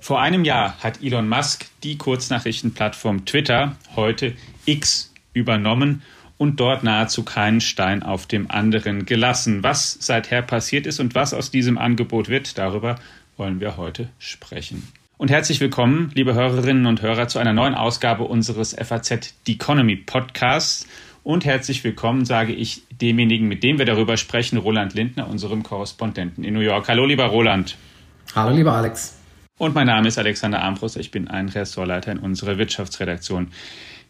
[0.00, 4.34] Vor einem Jahr hat Elon Musk die Kurznachrichtenplattform Twitter, heute
[4.66, 6.02] X, übernommen
[6.36, 9.62] und dort nahezu keinen Stein auf dem anderen gelassen.
[9.62, 12.98] Was seither passiert ist und was aus diesem Angebot wird, darüber
[13.36, 14.88] wollen wir heute sprechen.
[15.16, 19.96] Und herzlich willkommen, liebe Hörerinnen und Hörer, zu einer neuen Ausgabe unseres FAZ The Economy
[19.96, 20.86] Podcasts.
[21.22, 26.44] Und herzlich willkommen, sage ich demjenigen, mit dem wir darüber sprechen, Roland Lindner, unserem Korrespondenten
[26.44, 26.88] in New York.
[26.88, 27.76] Hallo, lieber Roland.
[28.34, 29.18] Hallo, lieber Alex.
[29.58, 31.00] Und mein Name ist Alexander Armbruster.
[31.00, 33.48] Ich bin ein Ressortleiter in unserer Wirtschaftsredaktion.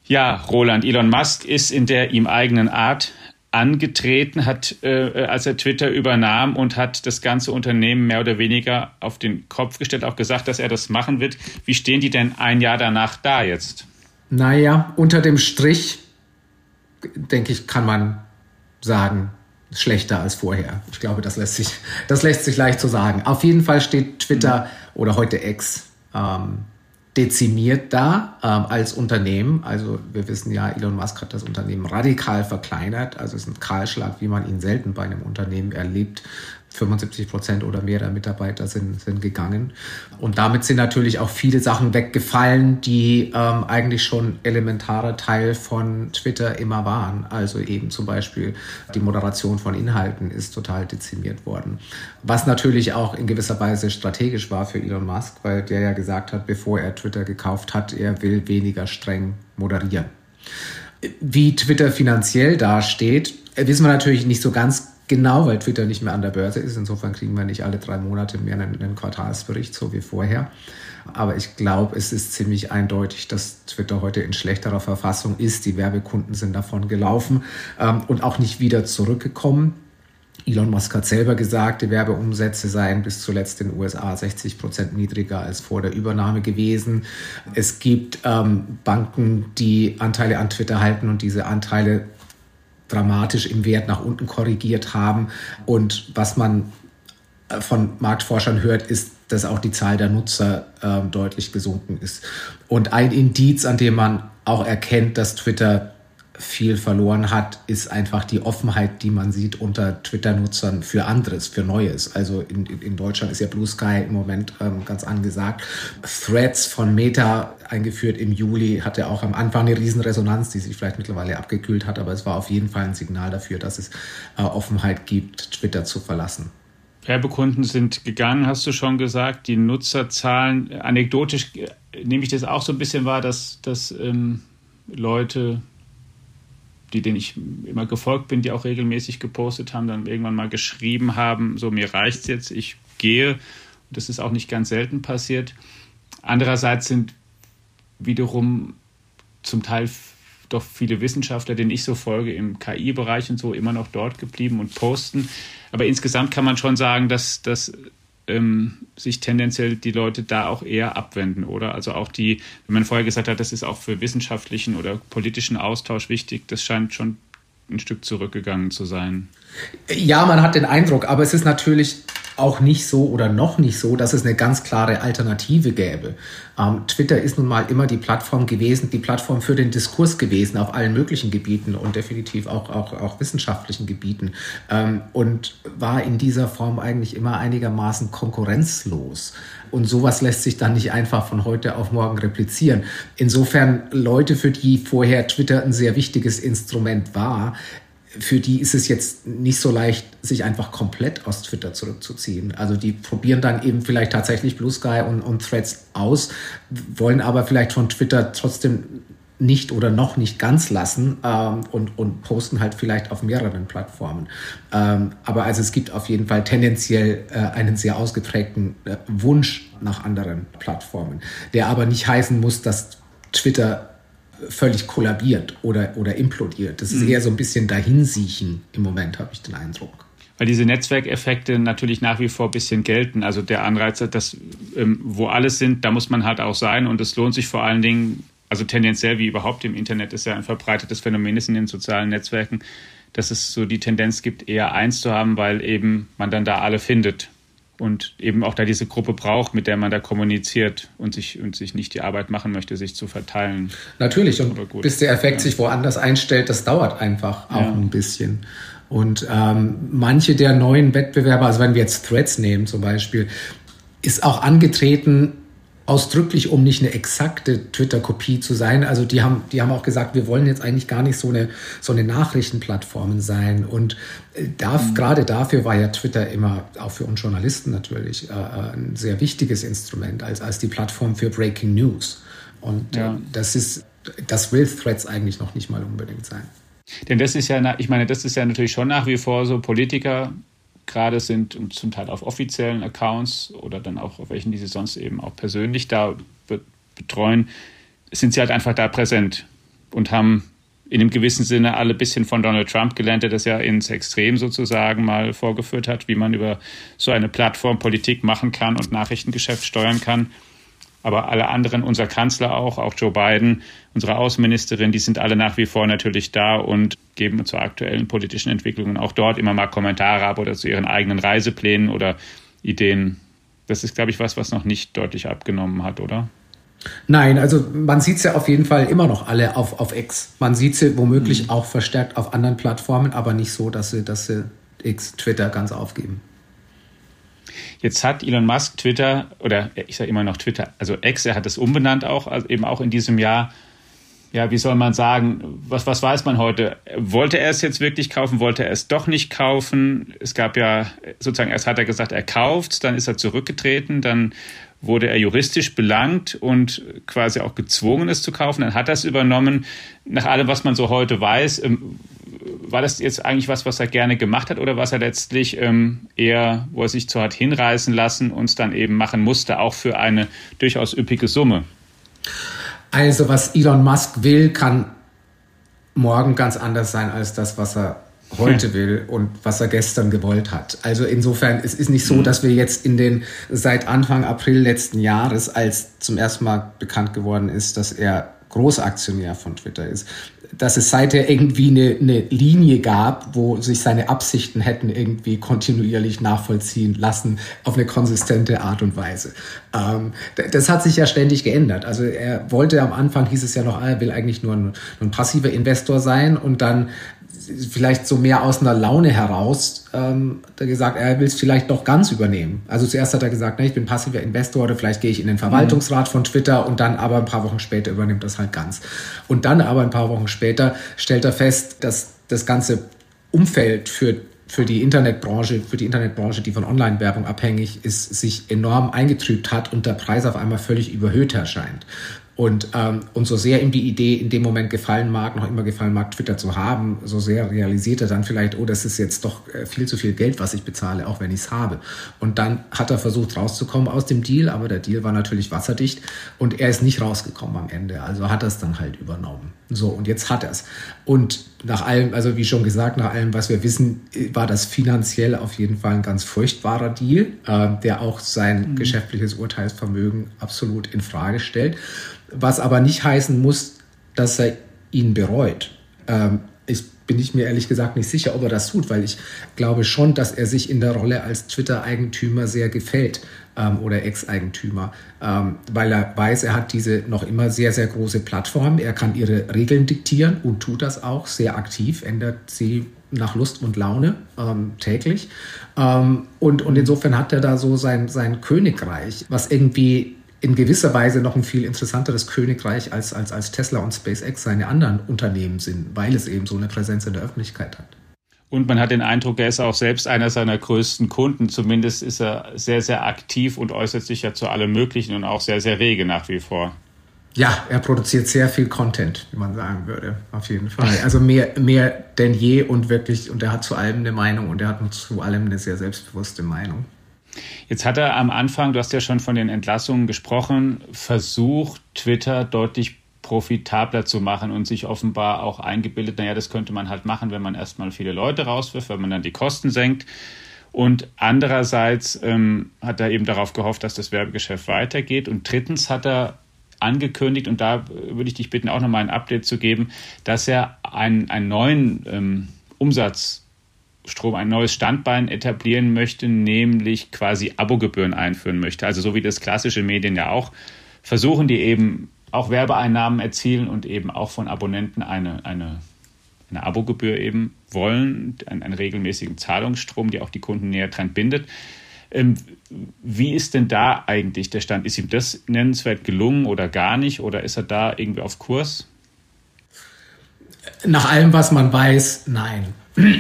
[0.06, 3.12] Ja, Roland, Elon Musk ist in der ihm eigenen Art
[3.50, 8.92] angetreten, hat, äh, als er Twitter übernahm und hat das ganze Unternehmen mehr oder weniger
[9.00, 11.36] auf den Kopf gestellt, auch gesagt, dass er das machen wird.
[11.64, 13.88] Wie stehen die denn ein Jahr danach da jetzt?
[14.30, 15.98] Naja, unter dem Strich,
[17.14, 18.20] denke ich, kann man
[18.80, 19.30] sagen,
[19.72, 20.80] schlechter als vorher.
[20.90, 21.70] Ich glaube, das lässt sich,
[22.08, 23.22] das lässt sich leicht so sagen.
[23.24, 25.00] Auf jeden Fall steht Twitter mhm.
[25.00, 26.60] oder heute X ähm,
[27.16, 29.62] dezimiert da ähm, als Unternehmen.
[29.64, 33.18] Also wir wissen ja, Elon Musk hat das Unternehmen radikal verkleinert.
[33.18, 36.22] Also es ist ein Kahlschlag, wie man ihn selten bei einem Unternehmen erlebt.
[36.72, 39.72] 75 Prozent oder mehr der Mitarbeiter sind, sind gegangen.
[40.18, 46.12] Und damit sind natürlich auch viele Sachen weggefallen, die ähm, eigentlich schon elementarer Teil von
[46.12, 47.26] Twitter immer waren.
[47.28, 48.54] Also eben zum Beispiel
[48.94, 51.78] die Moderation von Inhalten ist total dezimiert worden.
[52.22, 56.32] Was natürlich auch in gewisser Weise strategisch war für Elon Musk, weil der ja gesagt
[56.32, 60.06] hat, bevor er Twitter gekauft hat, er will weniger streng moderieren.
[61.20, 66.14] Wie Twitter finanziell dasteht, wissen wir natürlich nicht so ganz Genau, weil Twitter nicht mehr
[66.14, 66.76] an der Börse ist.
[66.76, 70.52] Insofern kriegen wir nicht alle drei Monate mehr einen, einen Quartalsbericht, so wie vorher.
[71.12, 75.66] Aber ich glaube, es ist ziemlich eindeutig, dass Twitter heute in schlechterer Verfassung ist.
[75.66, 77.42] Die Werbekunden sind davon gelaufen
[77.80, 79.74] ähm, und auch nicht wieder zurückgekommen.
[80.46, 84.96] Elon Musk hat selber gesagt, die Werbeumsätze seien bis zuletzt in den USA 60 Prozent
[84.96, 87.02] niedriger als vor der Übernahme gewesen.
[87.52, 92.04] Es gibt ähm, Banken, die Anteile an Twitter halten und diese Anteile
[92.90, 95.28] dramatisch im Wert nach unten korrigiert haben.
[95.66, 96.72] Und was man
[97.48, 102.24] äh, von Marktforschern hört, ist, dass auch die Zahl der Nutzer äh, deutlich gesunken ist.
[102.68, 105.92] Und ein Indiz, an dem man auch erkennt, dass Twitter
[106.40, 111.62] viel verloren hat, ist einfach die Offenheit, die man sieht unter Twitter-Nutzern für anderes, für
[111.62, 112.16] Neues.
[112.16, 115.62] Also in, in Deutschland ist ja Blue Sky im Moment ähm, ganz angesagt.
[116.02, 120.98] Threads von Meta eingeführt im Juli hatte auch am Anfang eine Riesenresonanz, die sich vielleicht
[120.98, 123.90] mittlerweile abgekühlt hat, aber es war auf jeden Fall ein Signal dafür, dass es
[124.38, 126.50] äh, Offenheit gibt, Twitter zu verlassen.
[127.04, 129.46] Werbekunden sind gegangen, hast du schon gesagt.
[129.46, 134.42] Die Nutzerzahlen, anekdotisch äh, nehme ich das auch so ein bisschen wahr, dass, dass ähm,
[134.86, 135.60] Leute
[136.92, 137.34] die, denen ich
[137.64, 141.94] immer gefolgt bin, die auch regelmäßig gepostet haben, dann irgendwann mal geschrieben haben, so mir
[141.94, 143.38] reicht's jetzt, ich gehe.
[143.90, 145.54] Das ist auch nicht ganz selten passiert.
[146.22, 147.14] Andererseits sind
[147.98, 148.74] wiederum
[149.42, 149.88] zum Teil
[150.48, 154.60] doch viele Wissenschaftler, denen ich so folge, im KI-Bereich und so immer noch dort geblieben
[154.60, 155.28] und posten.
[155.72, 157.72] Aber insgesamt kann man schon sagen, dass, dass
[158.30, 161.74] ähm, sich tendenziell die Leute da auch eher abwenden, oder?
[161.74, 165.56] Also auch die, wenn man vorher gesagt hat, das ist auch für wissenschaftlichen oder politischen
[165.56, 167.18] Austausch wichtig, das scheint schon
[167.70, 169.28] ein Stück zurückgegangen zu sein.
[169.88, 171.96] Ja, man hat den Eindruck, aber es ist natürlich
[172.40, 176.14] auch nicht so oder noch nicht so, dass es eine ganz klare Alternative gäbe.
[176.58, 180.56] Ähm, Twitter ist nun mal immer die Plattform gewesen, die Plattform für den Diskurs gewesen
[180.56, 184.32] auf allen möglichen Gebieten und definitiv auch, auch, auch wissenschaftlichen Gebieten
[184.70, 189.32] ähm, und war in dieser Form eigentlich immer einigermaßen konkurrenzlos.
[189.70, 192.82] Und sowas lässt sich dann nicht einfach von heute auf morgen replizieren.
[193.16, 197.54] Insofern Leute, für die vorher Twitter ein sehr wichtiges Instrument war,
[198.18, 202.52] für die ist es jetzt nicht so leicht, sich einfach komplett aus Twitter zurückzuziehen.
[202.54, 206.30] Also die probieren dann eben vielleicht tatsächlich Blue Sky und, und Threads aus,
[206.70, 209.02] wollen aber vielleicht von Twitter trotzdem
[209.38, 214.28] nicht oder noch nicht ganz lassen ähm, und, und posten halt vielleicht auf mehreren Plattformen.
[214.72, 219.70] Ähm, aber also es gibt auf jeden Fall tendenziell äh, einen sehr ausgeprägten äh, Wunsch
[219.80, 221.20] nach anderen Plattformen,
[221.54, 222.98] der aber nicht heißen muss, dass
[223.32, 223.89] Twitter
[224.48, 226.80] völlig kollabiert oder, oder implodiert.
[226.80, 227.08] Das ist mhm.
[227.08, 230.06] eher so ein bisschen dahinsiechen im Moment, habe ich den Eindruck.
[230.38, 233.22] Weil diese Netzwerkeffekte natürlich nach wie vor ein bisschen gelten.
[233.22, 234.36] Also der Anreiz, dass
[234.76, 236.86] ähm, wo alles sind, da muss man halt auch sein.
[236.86, 240.34] Und es lohnt sich vor allen Dingen, also tendenziell wie überhaupt im Internet ist ja
[240.34, 242.60] ein verbreitetes Phänomen ist in den sozialen Netzwerken,
[243.12, 246.58] dass es so die Tendenz gibt, eher eins zu haben, weil eben man dann da
[246.60, 247.29] alle findet
[247.80, 251.56] und eben auch da diese Gruppe braucht, mit der man da kommuniziert und sich, und
[251.56, 253.70] sich nicht die Arbeit machen möchte, sich zu verteilen.
[253.98, 255.44] Natürlich, und bis der Effekt ja.
[255.44, 257.72] sich woanders einstellt, das dauert einfach auch ja.
[257.72, 258.40] ein bisschen.
[258.88, 263.28] Und ähm, manche der neuen Wettbewerber, also wenn wir jetzt Threads nehmen zum Beispiel,
[264.02, 265.32] ist auch angetreten,
[265.86, 268.84] ausdrücklich, um nicht eine exakte Twitter-Kopie zu sein.
[268.84, 271.48] Also die haben, die haben auch gesagt, wir wollen jetzt eigentlich gar nicht so eine,
[271.80, 273.64] so eine Nachrichtenplattform sein.
[273.64, 273.96] Und
[274.34, 274.94] äh, da, mhm.
[274.94, 279.20] gerade dafür war ja Twitter immer, auch für uns Journalisten natürlich, äh, äh, ein sehr
[279.20, 282.22] wichtiges Instrument als, als die Plattform für Breaking News.
[282.60, 283.14] Und ja.
[283.14, 283.84] äh, das ist,
[284.26, 286.42] das will Threads eigentlich noch nicht mal unbedingt sein.
[287.08, 289.60] Denn das ist ja, ich meine, das ist ja natürlich schon nach wie vor so
[289.60, 290.32] Politiker
[290.90, 294.66] gerade sind und zum Teil auf offiziellen Accounts oder dann auch auf welchen, die sie
[294.66, 296.16] sonst eben auch persönlich da
[296.94, 297.48] betreuen,
[298.12, 299.46] sind sie halt einfach da präsent
[299.92, 300.50] und haben
[300.90, 303.90] in einem gewissen Sinne alle ein bisschen von Donald Trump gelernt, der das ja ins
[303.90, 306.58] Extrem sozusagen mal vorgeführt hat, wie man über
[306.98, 310.32] so eine Plattform Politik machen kann und Nachrichtengeschäft steuern kann.
[311.02, 313.62] Aber alle anderen, unser Kanzler auch, auch Joe Biden,
[313.94, 318.50] unsere Außenministerin, die sind alle nach wie vor natürlich da und geben zur aktuellen politischen
[318.50, 322.16] Entwicklungen auch dort immer mal Kommentare ab oder zu ihren eigenen Reiseplänen oder
[322.62, 323.18] Ideen.
[323.66, 326.28] Das ist, glaube ich, was, was noch nicht deutlich abgenommen hat, oder?
[327.06, 330.34] Nein, also man sieht es ja auf jeden Fall immer noch alle auf, auf X.
[330.38, 331.50] Man sieht sie womöglich mhm.
[331.50, 334.44] auch verstärkt auf anderen Plattformen, aber nicht so, dass sie, dass sie
[334.82, 336.20] X, Twitter ganz aufgeben.
[337.80, 341.46] Jetzt hat Elon Musk Twitter, oder ich sage immer noch Twitter, also X, er hat
[341.46, 343.52] es umbenannt auch, also eben auch in diesem Jahr.
[344.32, 346.76] Ja, wie soll man sagen, was, was weiß man heute?
[346.96, 348.38] Wollte er es jetzt wirklich kaufen?
[348.38, 350.14] Wollte er es doch nicht kaufen?
[350.20, 350.86] Es gab ja,
[351.18, 354.32] sozusagen, erst hat er gesagt, er kauft, dann ist er zurückgetreten, dann
[354.80, 358.62] wurde er juristisch belangt und quasi auch gezwungen, es zu kaufen.
[358.62, 359.66] Dann hat er es übernommen.
[360.04, 361.98] Nach allem, was man so heute weiß, ähm,
[362.72, 366.08] war das jetzt eigentlich was, was er gerne gemacht hat oder was er letztlich ähm,
[366.16, 369.74] eher, wo er sich zu hat hinreißen lassen und es dann eben machen musste, auch
[369.74, 370.28] für eine
[370.58, 371.64] durchaus üppige Summe?
[372.90, 374.86] Also was Elon Musk will, kann
[375.94, 378.00] morgen ganz anders sein als das, was er
[378.38, 380.78] heute will und was er gestern gewollt hat.
[380.82, 382.24] Also insofern, es ist nicht so, mhm.
[382.24, 387.12] dass wir jetzt in den seit Anfang April letzten Jahres, als zum ersten Mal bekannt
[387.12, 390.06] geworden ist, dass er Großaktionär von Twitter ist,
[390.56, 396.20] dass es seither irgendwie eine, eine Linie gab, wo sich seine Absichten hätten irgendwie kontinuierlich
[396.20, 399.32] nachvollziehen lassen auf eine konsistente Art und Weise.
[399.74, 400.12] Ähm,
[400.52, 401.84] das hat sich ja ständig geändert.
[401.84, 405.10] Also er wollte am Anfang hieß es ja noch, er will eigentlich nur ein, ein
[405.10, 406.88] passiver Investor sein und dann
[407.70, 412.12] vielleicht so mehr aus einer Laune heraus ähm, gesagt, er will es vielleicht doch ganz
[412.12, 412.62] übernehmen.
[412.68, 415.26] Also zuerst hat er gesagt, ne, ich bin passiver Investor oder vielleicht gehe ich in
[415.26, 418.80] den Verwaltungsrat von Twitter und dann aber ein paar Wochen später übernimmt das halt ganz.
[419.28, 422.84] Und dann aber ein paar Wochen später stellt er fest, dass das ganze
[423.32, 424.16] Umfeld für
[424.50, 429.72] für die Internetbranche, für die Internetbranche, die von Online-Werbung abhängig ist, sich enorm eingetrübt hat
[429.72, 431.86] und der Preis auf einmal völlig überhöht erscheint.
[432.40, 435.62] Und, ähm, und so sehr ihm die Idee in dem Moment gefallen mag, noch immer
[435.62, 439.26] gefallen mag, Twitter zu haben, so sehr realisiert er dann vielleicht, oh, das ist jetzt
[439.26, 441.80] doch äh, viel zu viel Geld, was ich bezahle, auch wenn ich es habe.
[442.18, 446.00] Und dann hat er versucht rauszukommen aus dem Deal, aber der Deal war natürlich wasserdicht
[446.38, 448.00] und er ist nicht rausgekommen am Ende.
[448.00, 449.52] Also hat er es dann halt übernommen.
[449.72, 450.64] So, und jetzt hat er es.
[451.04, 454.00] Und nach allem, also wie schon gesagt, nach allem, was wir wissen,
[454.32, 458.76] war das finanziell auf jeden Fall ein ganz furchtbarer Deal, äh, der auch sein mhm.
[458.76, 461.76] geschäftliches Urteilsvermögen absolut in Frage stellt
[462.32, 463.78] was aber nicht heißen muss,
[464.14, 464.56] dass er
[464.90, 465.70] ihn bereut.
[466.06, 469.18] Ähm, ich bin ich mir ehrlich gesagt nicht sicher, ob er das tut, weil ich
[469.56, 473.20] glaube schon, dass er sich in der Rolle als Twitter-Eigentümer sehr gefällt
[473.56, 478.20] ähm, oder Ex-Eigentümer, ähm, weil er weiß, er hat diese noch immer sehr, sehr große
[478.20, 478.78] Plattform.
[478.78, 483.60] Er kann ihre Regeln diktieren und tut das auch sehr aktiv, ändert sie nach Lust
[483.64, 485.30] und Laune ähm, täglich.
[485.76, 490.94] Ähm, und, und insofern hat er da so sein, sein Königreich, was irgendwie in gewisser
[490.94, 495.58] Weise noch ein viel interessanteres Königreich als, als, als Tesla und SpaceX seine anderen Unternehmen
[495.58, 497.88] sind, weil es eben so eine Präsenz in der Öffentlichkeit hat.
[498.48, 501.48] Und man hat den Eindruck, er ist auch selbst einer seiner größten Kunden.
[501.48, 505.40] Zumindest ist er sehr, sehr aktiv und äußert sich ja zu allem Möglichen und auch
[505.40, 506.74] sehr, sehr rege nach wie vor.
[507.34, 510.98] Ja, er produziert sehr viel Content, wie man sagen würde, auf jeden Fall.
[511.04, 514.60] Also mehr, mehr denn je und wirklich, und er hat zu allem eine Meinung und
[514.60, 516.86] er hat zu allem eine sehr selbstbewusste Meinung.
[517.68, 522.44] Jetzt hat er am Anfang, du hast ja schon von den Entlassungen gesprochen, versucht, Twitter
[522.44, 527.30] deutlich profitabler zu machen und sich offenbar auch eingebildet, naja, das könnte man halt machen,
[527.30, 530.06] wenn man erstmal viele Leute rauswirft, wenn man dann die Kosten senkt.
[530.72, 535.28] Und andererseits ähm, hat er eben darauf gehofft, dass das Werbegeschäft weitergeht.
[535.28, 536.38] Und drittens hat er
[536.78, 539.90] angekündigt, und da würde ich dich bitten, auch nochmal ein Update zu geben,
[540.24, 543.44] dass er einen, einen neuen ähm, Umsatz
[544.10, 548.86] Strom ein neues Standbein etablieren möchte, nämlich quasi Abogebühren einführen möchte.
[548.86, 550.52] Also so wie das klassische Medien ja auch
[551.02, 555.80] versuchen, die eben auch Werbeeinnahmen erzielen und eben auch von Abonnenten eine, eine
[556.50, 561.46] eine Abogebühr eben wollen, einen, einen regelmäßigen Zahlungsstrom, der auch die Kunden näher dran bindet.
[562.10, 562.34] Ähm,
[563.02, 564.84] wie ist denn da eigentlich der Stand?
[564.84, 567.20] Ist ihm das nennenswert gelungen oder gar nicht?
[567.20, 568.88] Oder ist er da irgendwie auf Kurs?
[570.84, 572.74] Nach allem, was man weiß, nein.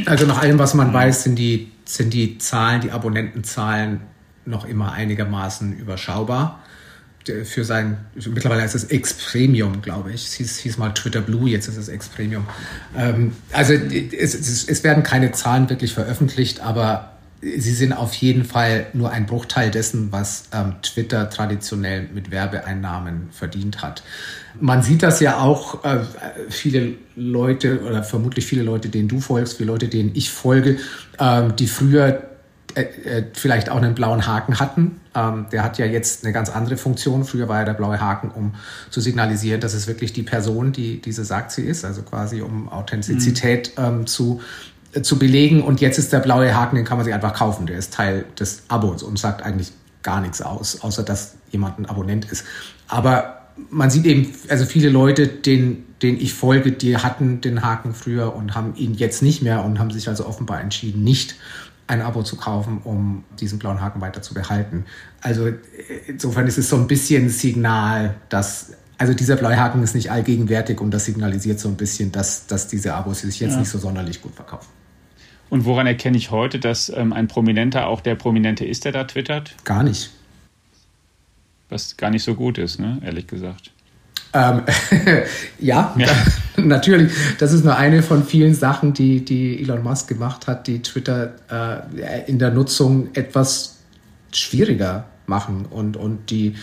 [0.06, 4.00] Also nach allem, was man weiß, sind die, sind die Zahlen, die Abonnentenzahlen
[4.44, 6.60] noch immer einigermaßen überschaubar.
[7.44, 10.26] Für sein, mittlerweile ist es X Premium, glaube ich.
[10.26, 12.46] Es hieß, hieß mal Twitter Blue, jetzt ist es X Premium.
[12.96, 18.44] Ähm, also es, es, es werden keine Zahlen wirklich veröffentlicht, aber sie sind auf jeden
[18.44, 24.02] Fall nur ein Bruchteil dessen, was ähm, Twitter traditionell mit Werbeeinnahmen verdient hat.
[24.60, 26.00] Man sieht das ja auch, äh,
[26.50, 30.78] viele Leute oder vermutlich viele Leute, denen du folgst, viele Leute, denen ich folge,
[31.18, 32.30] äh, die früher
[32.74, 35.00] äh, äh, vielleicht auch einen blauen Haken hatten.
[35.14, 37.24] Ähm, der hat ja jetzt eine ganz andere Funktion.
[37.24, 38.54] Früher war ja der blaue Haken, um
[38.90, 42.68] zu signalisieren, dass es wirklich die Person, die diese sagt, sie ist, also quasi um
[42.68, 44.06] Authentizität mhm.
[44.06, 44.40] zu
[45.02, 45.62] zu belegen.
[45.62, 47.66] Und jetzt ist der blaue Haken, den kann man sich einfach kaufen.
[47.66, 51.86] Der ist Teil des Abos und sagt eigentlich gar nichts aus, außer dass jemand ein
[51.86, 52.44] Abonnent ist.
[52.88, 57.92] Aber man sieht eben, also viele Leute, denen, denen ich folge, die hatten den Haken
[57.94, 61.36] früher und haben ihn jetzt nicht mehr und haben sich also offenbar entschieden, nicht
[61.86, 64.84] ein Abo zu kaufen, um diesen blauen Haken weiter zu behalten.
[65.20, 65.48] Also
[66.06, 70.80] insofern ist es so ein bisschen Signal, dass also dieser blaue Haken ist nicht allgegenwärtig
[70.80, 73.58] und das signalisiert so ein bisschen, dass, dass diese Abos sich jetzt ja.
[73.58, 74.68] nicht so sonderlich gut verkaufen.
[75.50, 79.04] Und woran erkenne ich heute, dass ähm, ein Prominenter auch der Prominente ist, der da
[79.04, 79.56] twittert?
[79.64, 80.10] Gar nicht.
[81.68, 83.00] Was gar nicht so gut ist, ne?
[83.04, 83.72] ehrlich gesagt.
[84.32, 84.62] Ähm,
[85.58, 86.06] ja, ja.
[86.06, 87.12] Da, natürlich.
[87.38, 91.34] Das ist nur eine von vielen Sachen, die, die Elon Musk gemacht hat, die Twitter
[91.50, 93.78] äh, in der Nutzung etwas
[94.32, 96.56] schwieriger machen und, und die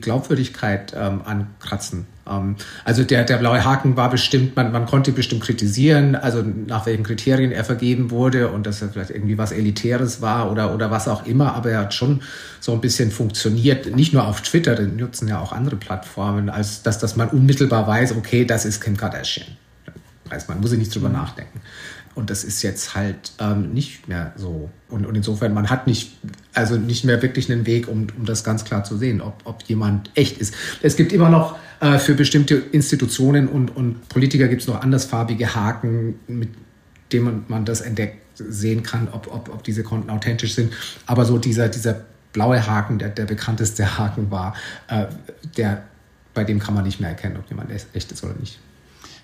[0.00, 2.06] Glaubwürdigkeit ähm, ankratzen.
[2.28, 6.86] Ähm, also der, der blaue Haken war bestimmt, man, man konnte bestimmt kritisieren, also nach
[6.86, 10.90] welchen Kriterien er vergeben wurde und dass er vielleicht irgendwie was Elitäres war oder, oder
[10.90, 12.22] was auch immer, aber er hat schon
[12.60, 16.82] so ein bisschen funktioniert, nicht nur auf Twitter, den nutzen ja auch andere Plattformen, als
[16.82, 19.46] dass, dass man unmittelbar weiß, okay, das ist Kim Kardashian.
[20.26, 21.16] Weiß man, muss ich nicht drüber mhm.
[21.16, 21.60] nachdenken.
[22.14, 24.70] Und das ist jetzt halt ähm, nicht mehr so.
[24.88, 26.12] Und, und insofern, man hat nicht,
[26.52, 29.62] also nicht mehr wirklich einen Weg, um, um das ganz klar zu sehen, ob, ob
[29.64, 30.54] jemand echt ist.
[30.80, 35.54] Es gibt immer noch äh, für bestimmte Institutionen und, und Politiker gibt es noch andersfarbige
[35.54, 36.50] Haken, mit
[37.12, 40.72] denen man, das entdeckt, sehen kann, ob, ob, ob diese Konten authentisch sind.
[41.06, 44.54] Aber so dieser, dieser blaue Haken, der, der bekannteste Haken war,
[44.88, 45.06] äh,
[45.56, 45.84] der,
[46.32, 48.58] bei dem kann man nicht mehr erkennen, ob jemand echt ist oder nicht.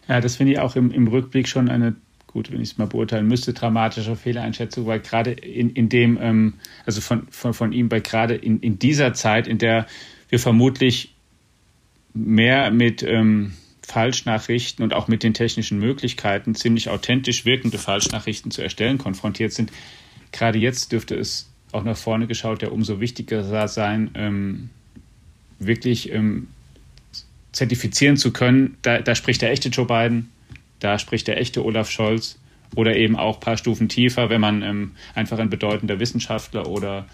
[0.09, 1.95] Ja, das finde ich auch im, im Rückblick schon eine
[2.33, 6.55] gut, wenn ich es mal beurteilen müsste, dramatische Fehleinschätzung, weil gerade in, in dem, ähm,
[6.87, 9.87] also von, von, von ihm, bei gerade in, in dieser Zeit, in der
[10.29, 11.15] wir vermutlich
[12.15, 18.63] mehr mit ähm, Falschnachrichten und auch mit den technischen Möglichkeiten, ziemlich authentisch wirkende Falschnachrichten zu
[18.63, 19.73] erstellen, konfrontiert sind.
[20.31, 24.71] Gerade jetzt dürfte es auch nach vorne geschaut ja umso wichtiger sein, ähm,
[25.59, 26.47] wirklich ähm,
[27.51, 28.77] zertifizieren zu können.
[28.83, 30.31] Da, da spricht der echte Joe Biden,
[30.81, 32.39] da spricht der echte Olaf Scholz
[32.75, 37.07] oder eben auch ein paar Stufen tiefer, wenn man ähm, einfach ein bedeutender Wissenschaftler oder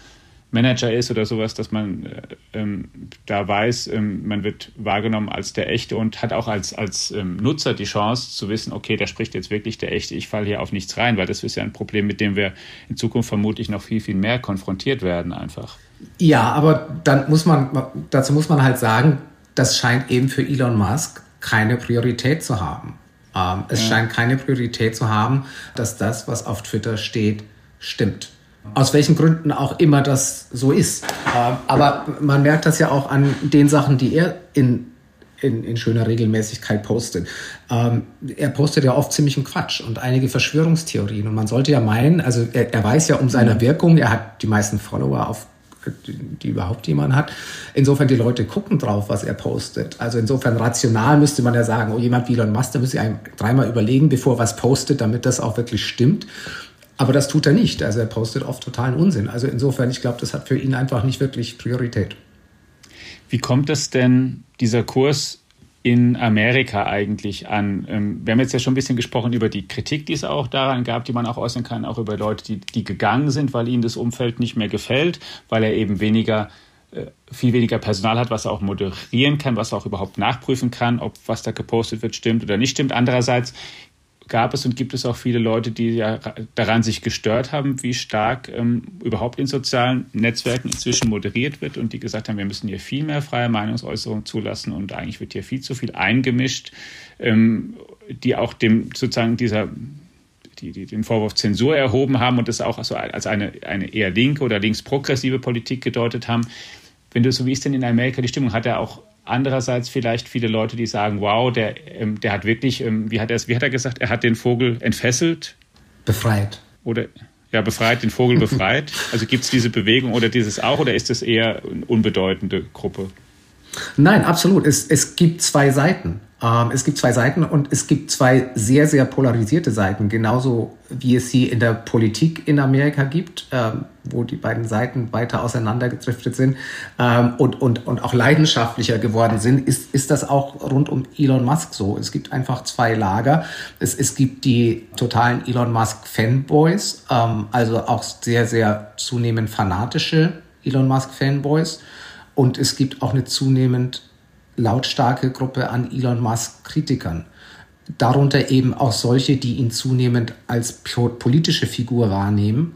[0.51, 2.21] Manager ist oder sowas, dass man äh,
[2.53, 2.89] ähm,
[3.25, 7.37] da weiß, ähm, man wird wahrgenommen als der Echte und hat auch als, als ähm,
[7.37, 10.61] Nutzer die Chance zu wissen, okay, da spricht jetzt wirklich der Echte, ich falle hier
[10.61, 12.53] auf nichts rein, weil das ist ja ein Problem, mit dem wir
[12.87, 15.77] in Zukunft vermutlich noch viel, viel mehr konfrontiert werden einfach.
[16.17, 17.69] Ja, aber dann muss man,
[18.09, 19.17] dazu muss man halt sagen,
[19.55, 22.93] das scheint eben für Elon Musk keine Priorität zu haben.
[23.37, 23.89] Ähm, es ja.
[23.89, 27.43] scheint keine Priorität zu haben, dass das, was auf Twitter steht,
[27.79, 28.29] stimmt.
[28.73, 31.05] Aus welchen Gründen auch immer das so ist.
[31.35, 34.91] Ähm, aber man merkt das ja auch an den Sachen, die er in
[35.41, 37.27] in, in schöner Regelmäßigkeit postet.
[37.69, 38.03] Ähm,
[38.35, 41.27] er postet ja oft ziemlichen Quatsch und einige Verschwörungstheorien.
[41.27, 43.61] Und man sollte ja meinen, also er, er weiß ja um seine mhm.
[43.61, 45.47] Wirkung, er hat die meisten Follower auf
[45.91, 47.31] die überhaupt jemand hat.
[47.73, 49.99] Insofern die Leute gucken drauf, was er postet.
[49.99, 53.19] Also insofern rational müsste man ja sagen, oh, jemand wie Elon Musk, da müsste einem
[53.37, 56.27] dreimal überlegen, bevor er was postet, damit das auch wirklich stimmt.
[56.97, 57.83] Aber das tut er nicht.
[57.83, 59.29] Also er postet oft totalen Unsinn.
[59.29, 62.15] Also insofern, ich glaube, das hat für ihn einfach nicht wirklich Priorität.
[63.29, 65.39] Wie kommt es denn, dieser Kurs
[65.87, 67.87] in Amerika eigentlich an?
[67.89, 70.47] Ähm, wir haben jetzt ja schon ein bisschen gesprochen über die Kritik, die es auch
[70.47, 73.69] daran gab, die man auch äußern kann, auch über Leute, die, die gegangen sind, weil
[73.69, 76.49] ihnen das Umfeld nicht mehr gefällt, weil er eben weniger
[76.91, 80.71] äh, viel weniger Personal hat, was er auch moderieren kann, was er auch überhaupt nachprüfen
[80.71, 82.91] kann, ob was da gepostet wird stimmt oder nicht stimmt.
[82.91, 83.53] Andererseits
[84.27, 86.19] gab es und gibt es auch viele Leute, die ja
[86.55, 91.93] daran sich gestört haben, wie stark ähm, überhaupt in sozialen Netzwerken inzwischen moderiert wird und
[91.93, 95.43] die gesagt haben, wir müssen hier viel mehr freie Meinungsäußerung zulassen und eigentlich wird hier
[95.43, 96.71] viel zu viel eingemischt.
[97.19, 97.75] Ähm,
[98.09, 99.67] die auch dem sozusagen dieser
[100.59, 104.09] die, die den Vorwurf Zensur erhoben haben und das auch so als eine, eine eher
[104.09, 106.47] linke oder linksprogressive Politik gedeutet haben.
[107.11, 110.27] Wenn du so wie ist denn in Amerika die Stimmung, hat er auch andererseits vielleicht
[110.27, 113.55] viele Leute, die sagen, wow, der, ähm, der hat wirklich, ähm, wie hat er wie
[113.55, 115.55] hat er gesagt, er hat den Vogel entfesselt?
[116.05, 116.61] Befreit.
[116.83, 117.05] Oder
[117.51, 118.91] ja, befreit, den Vogel befreit.
[119.11, 123.09] Also gibt es diese Bewegung oder dieses auch oder ist es eher eine unbedeutende Gruppe?
[123.95, 124.65] Nein, absolut.
[124.65, 126.21] Es, es gibt zwei Seiten.
[126.41, 131.15] Ähm, es gibt zwei Seiten und es gibt zwei sehr, sehr polarisierte Seiten, genauso wie
[131.15, 136.35] es sie in der Politik in Amerika gibt, ähm, wo die beiden Seiten weiter auseinandergedriftet
[136.35, 136.57] sind
[136.99, 141.43] ähm, und, und, und auch leidenschaftlicher geworden sind, ist, ist das auch rund um Elon
[141.43, 141.97] Musk so.
[141.97, 143.45] Es gibt einfach zwei Lager.
[143.79, 147.05] Es, es gibt die totalen Elon Musk-Fanboys,
[147.51, 151.79] also auch sehr, sehr zunehmend fanatische Elon Musk-Fanboys.
[152.35, 154.06] Und es gibt auch eine zunehmend
[154.57, 157.25] lautstarke Gruppe an Elon Musk-Kritikern.
[157.97, 160.73] Darunter eben auch solche, die ihn zunehmend als
[161.19, 162.75] politische Figur wahrnehmen,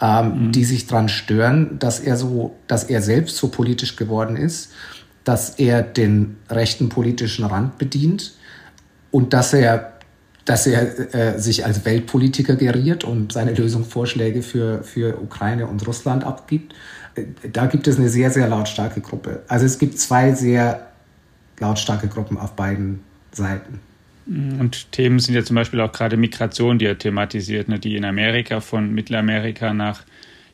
[0.00, 0.52] ähm, mhm.
[0.52, 4.70] die sich daran stören, dass er so, dass er selbst so politisch geworden ist,
[5.24, 8.34] dass er den rechten politischen Rand bedient
[9.10, 9.94] und dass er,
[10.44, 16.24] dass er äh, sich als Weltpolitiker geriert und seine Lösungsvorschläge für, für Ukraine und Russland
[16.24, 16.74] abgibt.
[17.14, 19.42] Äh, da gibt es eine sehr, sehr lautstarke Gruppe.
[19.48, 20.91] Also es gibt zwei sehr
[21.62, 23.00] lautstarke Gruppen auf beiden
[23.30, 23.80] Seiten.
[24.26, 28.04] Und Themen sind ja zum Beispiel auch gerade Migration, die er thematisiert, ne, die in
[28.04, 30.02] Amerika von Mittelamerika nach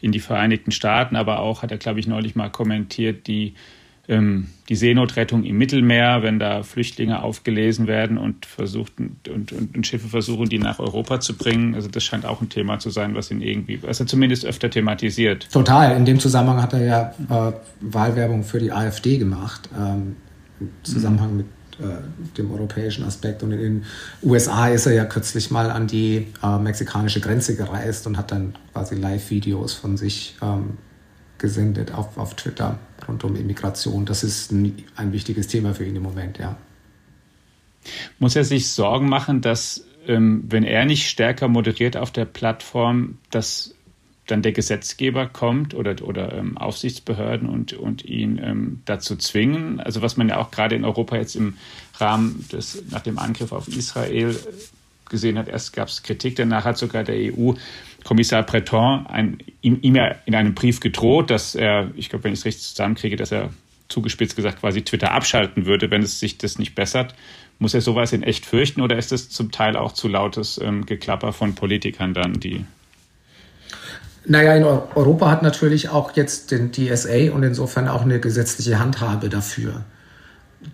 [0.00, 3.54] in die Vereinigten Staaten, aber auch, hat er, glaube ich, neulich mal kommentiert, die,
[4.08, 9.86] ähm, die Seenotrettung im Mittelmeer, wenn da Flüchtlinge aufgelesen werden und versucht und, und, und,
[9.86, 11.74] Schiffe versuchen, die nach Europa zu bringen.
[11.74, 14.70] Also das scheint auch ein Thema zu sein, was ihn irgendwie, was er zumindest öfter
[14.70, 15.50] thematisiert.
[15.52, 15.96] Total.
[15.96, 19.68] In dem Zusammenhang hat er ja äh, Wahlwerbung für die AfD gemacht.
[19.76, 20.16] Ähm,
[20.82, 21.46] Zusammenhang mit
[21.80, 23.42] äh, dem europäischen Aspekt.
[23.42, 23.84] Und in den
[24.22, 28.54] USA ist er ja kürzlich mal an die äh, mexikanische Grenze gereist und hat dann
[28.72, 30.78] quasi Live-Videos von sich ähm,
[31.38, 34.04] gesendet auf, auf Twitter rund um Immigration.
[34.04, 36.56] Das ist ein, ein wichtiges Thema für ihn im Moment, ja.
[38.18, 43.18] Muss er sich Sorgen machen, dass, ähm, wenn er nicht stärker moderiert auf der Plattform,
[43.30, 43.74] dass
[44.28, 49.80] dann der Gesetzgeber kommt oder, oder ähm, Aufsichtsbehörden und, und ihn ähm, dazu zwingen.
[49.80, 51.56] Also was man ja auch gerade in Europa jetzt im
[51.94, 54.36] Rahmen des, nach dem Angriff auf Israel
[55.08, 60.14] gesehen hat, erst gab es Kritik, danach hat sogar der EU-Kommissar Breton ein, ihm, ja
[60.26, 63.50] in einem Brief gedroht, dass er, ich glaube, wenn ich es richtig zusammenkriege, dass er
[63.88, 67.14] zugespitzt gesagt quasi Twitter abschalten würde, wenn es sich das nicht bessert.
[67.58, 70.84] Muss er sowas in echt fürchten oder ist das zum Teil auch zu lautes ähm,
[70.84, 72.66] Geklapper von Politikern dann, die
[74.28, 79.30] naja, in Europa hat natürlich auch jetzt den DSA und insofern auch eine gesetzliche Handhabe
[79.30, 79.84] dafür,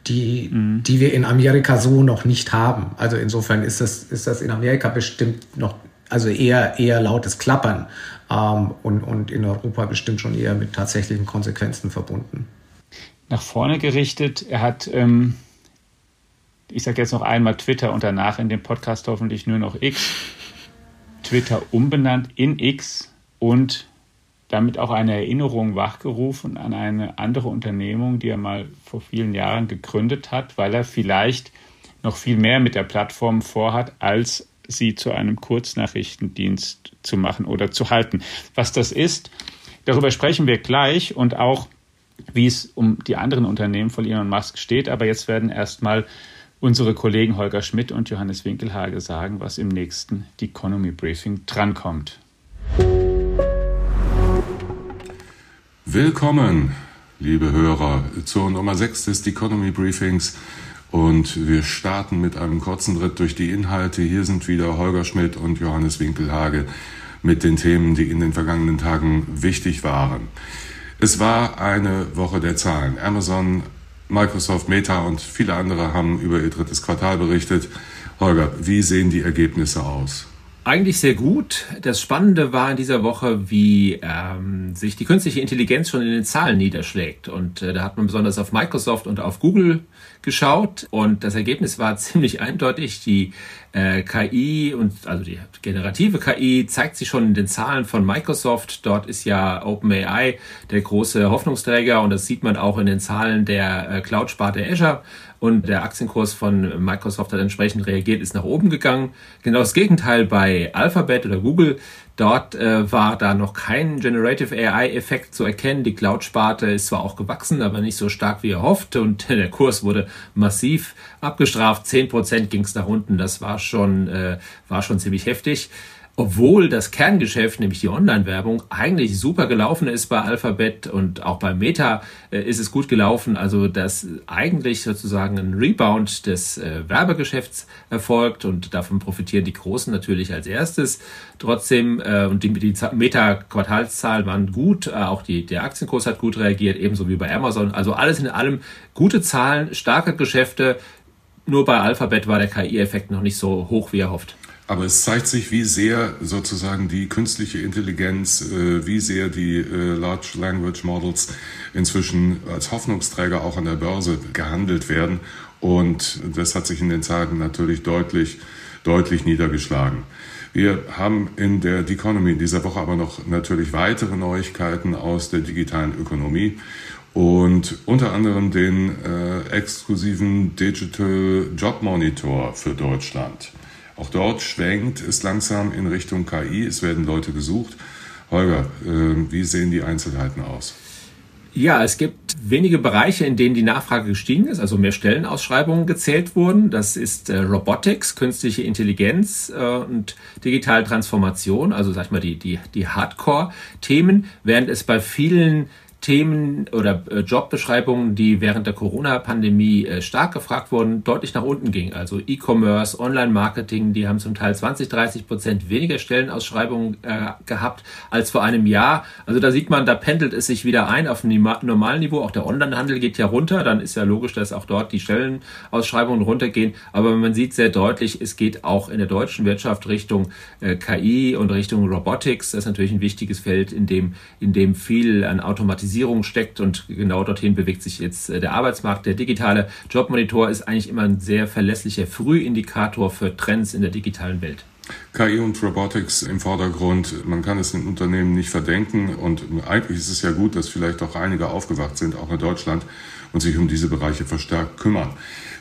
[0.09, 0.83] die, mhm.
[0.83, 2.91] die wir in Amerika so noch nicht haben.
[2.97, 5.77] Also insofern ist das, ist das in Amerika bestimmt noch,
[6.09, 7.87] also eher, eher lautes Klappern
[8.29, 12.49] ähm, und, und in Europa bestimmt schon eher mit tatsächlichen Konsequenzen verbunden.
[13.29, 15.37] Nach vorne gerichtet, er hat, ähm,
[16.73, 20.11] ich sage jetzt noch einmal Twitter und danach in dem Podcast hoffentlich nur noch X,
[21.23, 23.14] Twitter umbenannt in X
[23.45, 23.87] und
[24.49, 29.69] damit auch eine Erinnerung wachgerufen an eine andere Unternehmung, die er mal vor vielen Jahren
[29.69, 31.53] gegründet hat, weil er vielleicht
[32.03, 37.71] noch viel mehr mit der Plattform vorhat, als sie zu einem Kurznachrichtendienst zu machen oder
[37.71, 38.23] zu halten.
[38.55, 39.31] Was das ist,
[39.85, 41.69] darüber sprechen wir gleich und auch,
[42.33, 44.89] wie es um die anderen Unternehmen von Elon Musk steht.
[44.89, 46.07] Aber jetzt werden erstmal
[46.61, 52.21] unsere Kollegen Holger Schmidt und Johannes Winkelhage sagen, was im nächsten Economy Briefing drankommt.
[55.95, 56.75] Willkommen,
[57.21, 60.35] liebe Hörer, zur Nummer 6 des Economy Briefings.
[60.91, 64.03] Und wir starten mit einem kurzen Ritt durch die Inhalte.
[64.03, 66.65] Hier sind wieder Holger Schmidt und Johannes Winkelhage
[67.23, 70.23] mit den Themen, die in den vergangenen Tagen wichtig waren.
[70.99, 72.99] Es war eine Woche der Zahlen.
[72.99, 73.63] Amazon,
[74.09, 77.69] Microsoft, Meta und viele andere haben über ihr drittes Quartal berichtet.
[78.19, 80.27] Holger, wie sehen die Ergebnisse aus?
[80.67, 81.67] Eigentlich sehr gut.
[81.83, 86.25] Das Spannende war in dieser Woche, wie ähm, sich die künstliche Intelligenz schon in den
[86.25, 87.29] Zahlen niederschlägt.
[87.29, 89.81] Und äh, da hat man besonders auf Microsoft und auf Google
[90.23, 90.87] geschaut.
[90.89, 93.05] Und das Ergebnis war ziemlich eindeutig.
[93.05, 93.35] Die
[93.73, 98.87] äh, KI und also die generative KI zeigt sich schon in den Zahlen von Microsoft.
[98.87, 100.39] Dort ist ja OpenAI
[100.71, 105.03] der große Hoffnungsträger und das sieht man auch in den Zahlen der äh, Cloud-Sparte Azure.
[105.45, 109.11] Und der Aktienkurs von Microsoft hat entsprechend reagiert, ist nach oben gegangen.
[109.43, 111.77] Genau das Gegenteil bei Alphabet oder Google.
[112.17, 115.85] Dort äh, war da noch kein Generative AI-Effekt zu erkennen.
[115.85, 119.85] Die Cloud-Sparte ist zwar auch gewachsen, aber nicht so stark wie erhofft und der Kurs
[119.85, 121.87] wurde massiv abgestraft.
[121.87, 123.19] Zehn Prozent ging es nach unten.
[123.19, 124.39] Das war schon, äh,
[124.71, 125.69] war schon ziemlich heftig
[126.17, 131.55] obwohl das Kerngeschäft, nämlich die Online-Werbung, eigentlich super gelaufen ist bei Alphabet und auch bei
[131.55, 133.37] Meta äh, ist es gut gelaufen.
[133.37, 139.93] Also dass eigentlich sozusagen ein Rebound des äh, Werbegeschäfts erfolgt und davon profitieren die Großen
[139.93, 141.01] natürlich als erstes.
[141.41, 146.39] Trotzdem, äh, und die, die Meta-Quartalszahlen waren gut, äh, auch die, der Aktienkurs hat gut
[146.39, 147.73] reagiert, ebenso wie bei Amazon.
[147.73, 148.61] Also alles in allem
[148.95, 150.79] gute Zahlen, starke Geschäfte.
[151.45, 154.37] Nur bei Alphabet war der KI-Effekt noch nicht so hoch, wie erhofft.
[154.67, 159.95] Aber es zeigt sich, wie sehr sozusagen die künstliche Intelligenz, äh, wie sehr die äh,
[159.95, 161.35] Large Language Models
[161.75, 165.21] inzwischen als Hoffnungsträger auch an der Börse gehandelt werden.
[165.61, 168.39] Und das hat sich in den Zahlen natürlich deutlich,
[168.85, 170.05] deutlich niedergeschlagen.
[170.55, 175.29] Wir haben in der The Economy in dieser Woche aber noch natürlich weitere Neuigkeiten aus
[175.29, 176.59] der digitalen Ökonomie
[177.13, 183.53] und unter anderem den äh, exklusiven Digital Job Monitor für Deutschland.
[183.97, 186.65] Auch dort schwenkt es langsam in Richtung KI.
[186.65, 187.77] Es werden Leute gesucht.
[188.31, 190.75] Holger, äh, wie sehen die Einzelheiten aus?
[191.57, 196.35] Ja, es gibt wenige Bereiche, in denen die Nachfrage gestiegen ist, also mehr Stellenausschreibungen gezählt
[196.35, 196.71] wurden.
[196.71, 202.37] Das ist äh, Robotics, künstliche Intelligenz äh, und digitale Transformation, also sag ich mal die,
[202.37, 205.69] die, die Hardcore-Themen, während es bei vielen
[206.05, 211.71] Themen oder äh, Jobbeschreibungen, die während der Corona-Pandemie äh, stark gefragt wurden, deutlich nach unten
[211.71, 211.95] ging.
[211.95, 218.31] Also E-Commerce, Online-Marketing, die haben zum Teil 20, 30 Prozent weniger Stellenausschreibungen äh, gehabt als
[218.31, 219.07] vor einem Jahr.
[219.25, 221.31] Also da sieht man, da pendelt es sich wieder ein auf ein
[221.63, 222.21] normalen Niveau.
[222.21, 223.65] Auch der Online-Handel geht ja runter.
[223.65, 226.75] Dann ist ja logisch, dass auch dort die Stellenausschreibungen runtergehen.
[226.93, 230.29] Aber man sieht sehr deutlich, es geht auch in der deutschen Wirtschaft Richtung
[230.61, 232.51] KI und Richtung Robotics.
[232.51, 236.61] Das ist natürlich ein wichtiges Feld, in dem, in dem viel an Automatisierung Digitalisierung steckt
[236.61, 239.07] und genau dorthin bewegt sich jetzt äh, der Arbeitsmarkt.
[239.07, 244.43] Der digitale Jobmonitor ist eigentlich immer ein sehr verlässlicher Frühindikator für Trends in der digitalen
[244.43, 244.65] Welt.
[245.15, 247.27] KI und Robotics im Vordergrund.
[247.27, 251.01] Man kann es den Unternehmen nicht verdenken und eigentlich ist es ja gut, dass vielleicht
[251.03, 252.85] auch einige aufgewacht sind, auch in Deutschland,
[253.33, 255.11] und sich um diese Bereiche verstärkt kümmern.